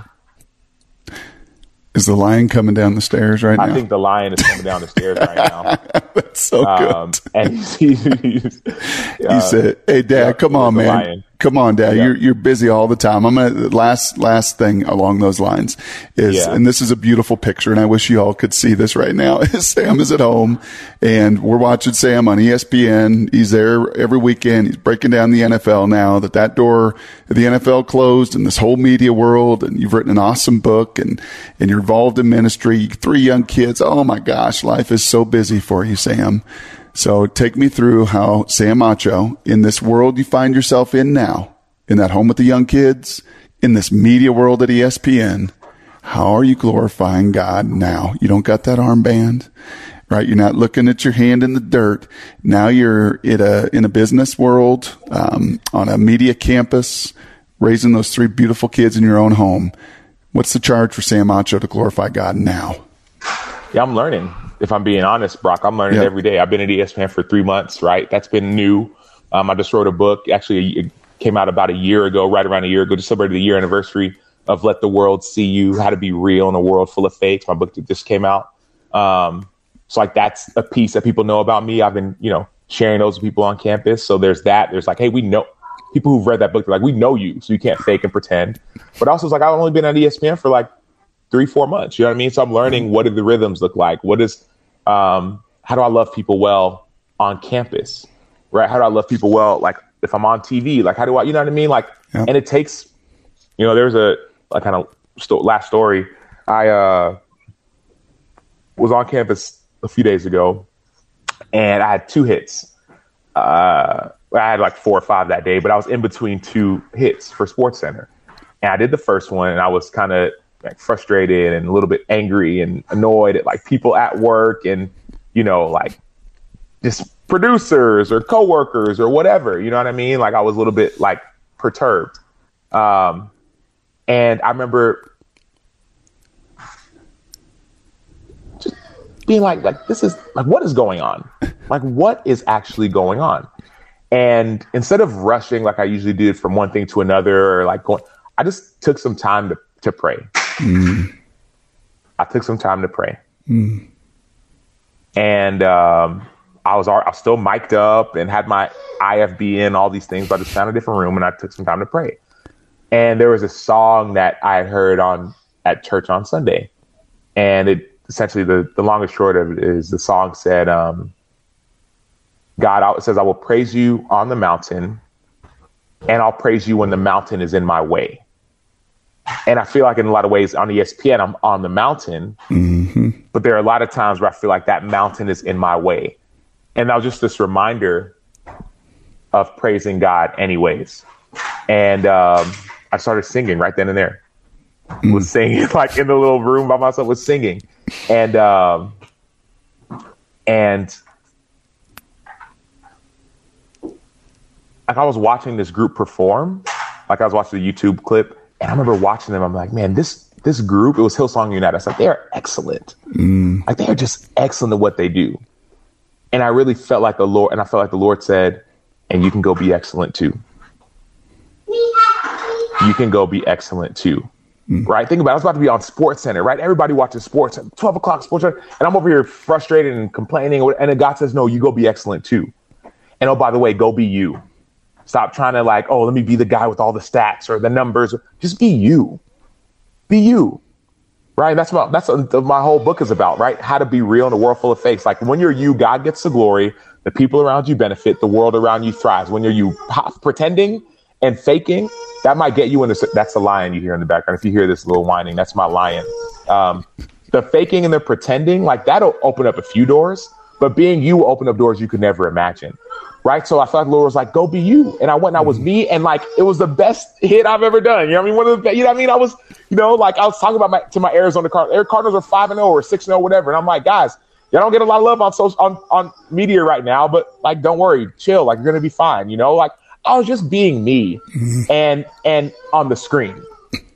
[1.95, 3.65] Is the lion coming down the stairs right now?
[3.65, 5.75] I think the lion is coming down the stairs right now.
[6.15, 7.19] That's so um, good.
[7.35, 11.97] And he's, he's, uh, he said, "Hey, Dad, yeah, come on, man." Come on, Dad.
[11.97, 12.05] Yeah.
[12.05, 13.25] You're you're busy all the time.
[13.25, 15.75] I'm gonna last last thing along those lines
[16.15, 16.53] is, yeah.
[16.53, 19.13] and this is a beautiful picture, and I wish you all could see this right
[19.13, 19.41] now.
[19.59, 20.61] Sam is at home,
[21.01, 23.29] and we're watching Sam on ESPN.
[23.33, 24.67] He's there every weekend.
[24.67, 26.95] He's breaking down the NFL now that that door
[27.27, 29.65] the NFL closed, and this whole media world.
[29.65, 31.21] And you've written an awesome book, and
[31.59, 32.87] and you're involved in ministry.
[32.87, 33.81] Three young kids.
[33.81, 36.41] Oh my gosh, life is so busy for you, Sam.
[36.93, 41.55] So take me through how Sam Acho, in this world you find yourself in now,
[41.87, 43.23] in that home with the young kids,
[43.61, 45.51] in this media world at ESPN,
[46.03, 48.13] how are you glorifying God now?
[48.21, 49.49] You don't got that armband,
[50.09, 50.27] right?
[50.27, 52.07] You're not looking at your hand in the dirt.
[52.43, 57.13] Now you're in a, in a business world, um, on a media campus,
[57.59, 59.71] raising those three beautiful kids in your own home.
[60.31, 62.83] What's the charge for Sam Acho to glorify God now?
[63.73, 64.33] Yeah, I'm learning
[64.63, 66.39] if I'm being honest, Brock, I'm learning every day.
[66.39, 68.09] I've been at ESPN for three months, right?
[68.09, 68.89] That's been new.
[69.33, 70.29] Um, I just wrote a book.
[70.29, 73.35] Actually, it came out about a year ago, right around a year ago, just celebrated
[73.35, 76.61] the year anniversary of Let the World See You, How to Be Real in a
[76.61, 77.45] World Full of Fakes.
[77.45, 78.51] My book just came out.
[78.93, 79.49] Um,
[79.89, 81.81] so like that's a piece that people know about me.
[81.81, 84.05] I've been, you know, sharing those with people on campus.
[84.05, 84.71] So there's that.
[84.71, 85.45] There's like, hey, we know
[85.93, 86.65] people who've read that book.
[86.65, 88.61] They're like, we know you, so you can't fake and pretend.
[88.97, 90.69] But also, it's like I've only been at ESPN for like
[91.31, 91.99] three, four months.
[91.99, 92.31] You know what I mean?
[92.31, 94.01] So I'm learning what do the rhythms look like?
[94.05, 94.45] What is
[94.87, 96.87] um, how do I love people well
[97.19, 98.05] on campus?
[98.51, 98.69] Right?
[98.69, 99.59] How do I love people well?
[99.59, 101.69] Like if I'm on TV, like how do I, you know what I mean?
[101.69, 102.25] Like, yeah.
[102.27, 102.87] and it takes,
[103.57, 104.15] you know, there's a,
[104.51, 106.05] a kind of st- last story.
[106.47, 107.17] I uh,
[108.77, 110.67] was on campus a few days ago,
[111.51, 112.71] and I had two hits.
[113.35, 116.83] Uh, I had like four or five that day, but I was in between two
[116.93, 118.09] hits for Sports Center,
[118.61, 120.31] and I did the first one, and I was kind of
[120.63, 124.89] like frustrated and a little bit angry and annoyed at like people at work and
[125.33, 125.99] you know like
[126.81, 130.19] just producers or coworkers or whatever you know what i mean?
[130.19, 131.21] Like i was a little bit like
[131.57, 132.17] perturbed.
[132.71, 133.29] Um
[134.07, 135.15] and i remember
[138.59, 138.75] just
[139.27, 141.27] being like like this is like what is going on?
[141.69, 143.47] Like what is actually going on?
[144.11, 147.83] And instead of rushing like i usually did from one thing to another or like
[147.83, 148.03] going
[148.37, 150.17] i just took some time to to pray
[150.57, 151.17] Mm.
[152.19, 153.17] I took some time to pray.
[153.47, 153.87] Mm.
[155.15, 156.27] And um,
[156.65, 158.69] I was I was still mic'd up and had my
[159.01, 161.51] IFB in, all these things, but I just found a different room and I took
[161.51, 162.17] some time to pray.
[162.91, 165.33] And there was a song that I heard on
[165.65, 166.69] at church on Sunday.
[167.35, 171.13] And it essentially the, the long and short of it is the song said, um,
[172.59, 175.01] God it says, I will praise you on the mountain
[176.07, 178.22] and I'll praise you when the mountain is in my way.
[179.47, 182.37] And I feel like in a lot of ways on ESPN, I'm on the mountain,
[182.49, 183.11] mm-hmm.
[183.31, 185.57] but there are a lot of times where I feel like that mountain is in
[185.57, 186.17] my way.
[186.75, 188.17] And that was just this reminder
[189.31, 191.05] of praising God anyways.
[191.69, 192.51] And um,
[192.91, 194.21] I started singing right then and there.
[194.89, 195.13] Mm.
[195.13, 197.61] Was singing like in the little room by myself, was singing.
[198.09, 198.93] And, um,
[200.45, 200.95] and
[204.87, 206.63] like I was watching this group perform,
[207.09, 209.43] like I was watching the YouTube clip and I remember watching them.
[209.43, 211.75] I'm like, man, this this group, it was Hillsong United.
[211.75, 212.95] I was like, they are excellent.
[213.09, 213.67] Mm.
[213.67, 215.37] Like they are just excellent at what they do.
[216.31, 218.63] And I really felt like the Lord, and I felt like the Lord said,
[219.09, 220.37] and you can go be excellent too.
[221.67, 224.27] You can go be excellent too.
[224.69, 224.87] Mm.
[224.87, 225.09] Right?
[225.09, 225.33] Think about it.
[225.33, 226.57] I was about to be on Sports Center, right?
[226.57, 228.59] Everybody watches sports at 12 o'clock Sports Center.
[228.79, 230.61] And I'm over here frustrated and complaining.
[230.79, 232.51] And then God says, no, you go be excellent too.
[233.19, 234.41] And oh, by the way, go be you.
[235.05, 237.59] Stop trying to like, oh, let me be the guy with all the stats or
[237.59, 238.15] the numbers.
[238.39, 239.19] Just be you.
[240.07, 240.61] Be you.
[241.35, 241.55] Right.
[241.55, 243.59] That's what that's what my whole book is about, right?
[243.59, 245.03] How to be real in a world full of fakes.
[245.03, 246.73] Like when you're you, God gets the glory.
[247.05, 248.21] The people around you benefit.
[248.21, 249.31] The world around you thrives.
[249.31, 249.75] When you're you
[250.21, 250.83] pretending
[251.23, 251.89] and faking,
[252.23, 254.37] that might get you in the, that's the lion you hear in the background.
[254.37, 256.05] If you hear this little whining, that's my lion.
[256.47, 256.85] Um,
[257.31, 260.29] the faking and the pretending, like that'll open up a few doors,
[260.59, 262.77] but being you will open up doors you could never imagine
[263.23, 263.47] right?
[263.47, 264.97] So I felt like Lord was like, go be you.
[264.99, 265.87] And I went and I was me.
[265.87, 268.07] And like, it was the best hit I've ever done.
[268.07, 268.35] You know what I mean?
[268.35, 269.09] One of the, you know what I mean?
[269.09, 269.35] I was,
[269.69, 271.75] you know, like I was talking about my, to my Arizona Cardinals.
[271.75, 273.51] Air Cardinals are 5 and 0 or 6 0, whatever.
[273.51, 274.17] And I'm like, guys,
[274.51, 277.27] y'all don't get a lot of love on social, on, on media right now, but
[277.43, 278.45] like, don't worry, chill.
[278.45, 279.29] Like, you're going to be fine.
[279.29, 279.71] You know, like
[280.05, 281.71] I was just being me mm-hmm.
[281.71, 283.41] and, and on the screen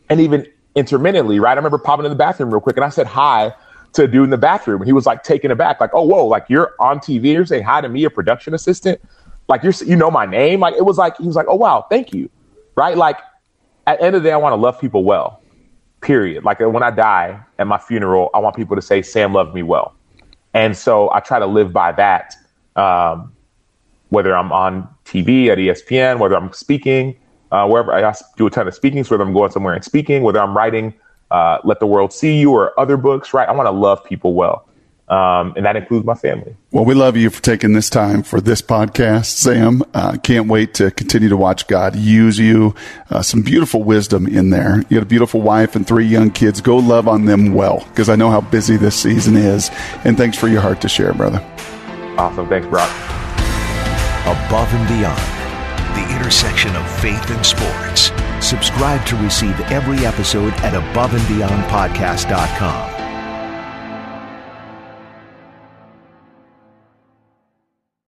[0.10, 1.52] and even intermittently, right?
[1.52, 3.54] I remember popping in the bathroom real quick and I said hi
[3.94, 4.82] to a dude in the bathroom.
[4.82, 7.64] And he was like taken aback, like, oh, whoa, like you're on TV, you're saying
[7.64, 9.02] hi to me, a production assistant?
[9.48, 10.60] Like you're you know my name?
[10.60, 12.30] Like it was like he was like oh wow thank you.
[12.76, 12.98] Right?
[12.98, 13.18] Like
[13.86, 15.42] at the end of the day i want to love people well
[16.02, 16.44] period.
[16.44, 19.64] Like when i die at my funeral i want people to say sam loved me
[19.64, 19.96] well.
[20.54, 22.36] And so i try to live by that
[22.76, 23.34] um,
[24.10, 27.18] whether i'm on tv at espn whether i'm speaking
[27.52, 30.40] uh, wherever i do a ton of speaking whether i'm going somewhere and speaking whether
[30.40, 30.94] i'm writing
[31.32, 34.34] uh, let the world see you or other books right i want to love people
[34.34, 34.68] well
[35.10, 36.54] um, and that includes my family.
[36.72, 39.82] Well, we love you for taking this time for this podcast, Sam.
[39.94, 42.76] Uh, can't wait to continue to watch God use you.
[43.10, 44.80] Uh, some beautiful wisdom in there.
[44.90, 46.60] You got a beautiful wife and three young kids.
[46.60, 49.72] Go love on them well, because I know how busy this season is.
[50.04, 51.40] And thanks for your heart to share, brother.
[52.18, 52.50] Awesome.
[52.50, 52.90] Thanks, Brock.
[54.26, 58.12] Above and beyond, the intersection of faith and sports.
[58.42, 62.97] Subscribe to receive every episode at aboveandbeyondpodcast.com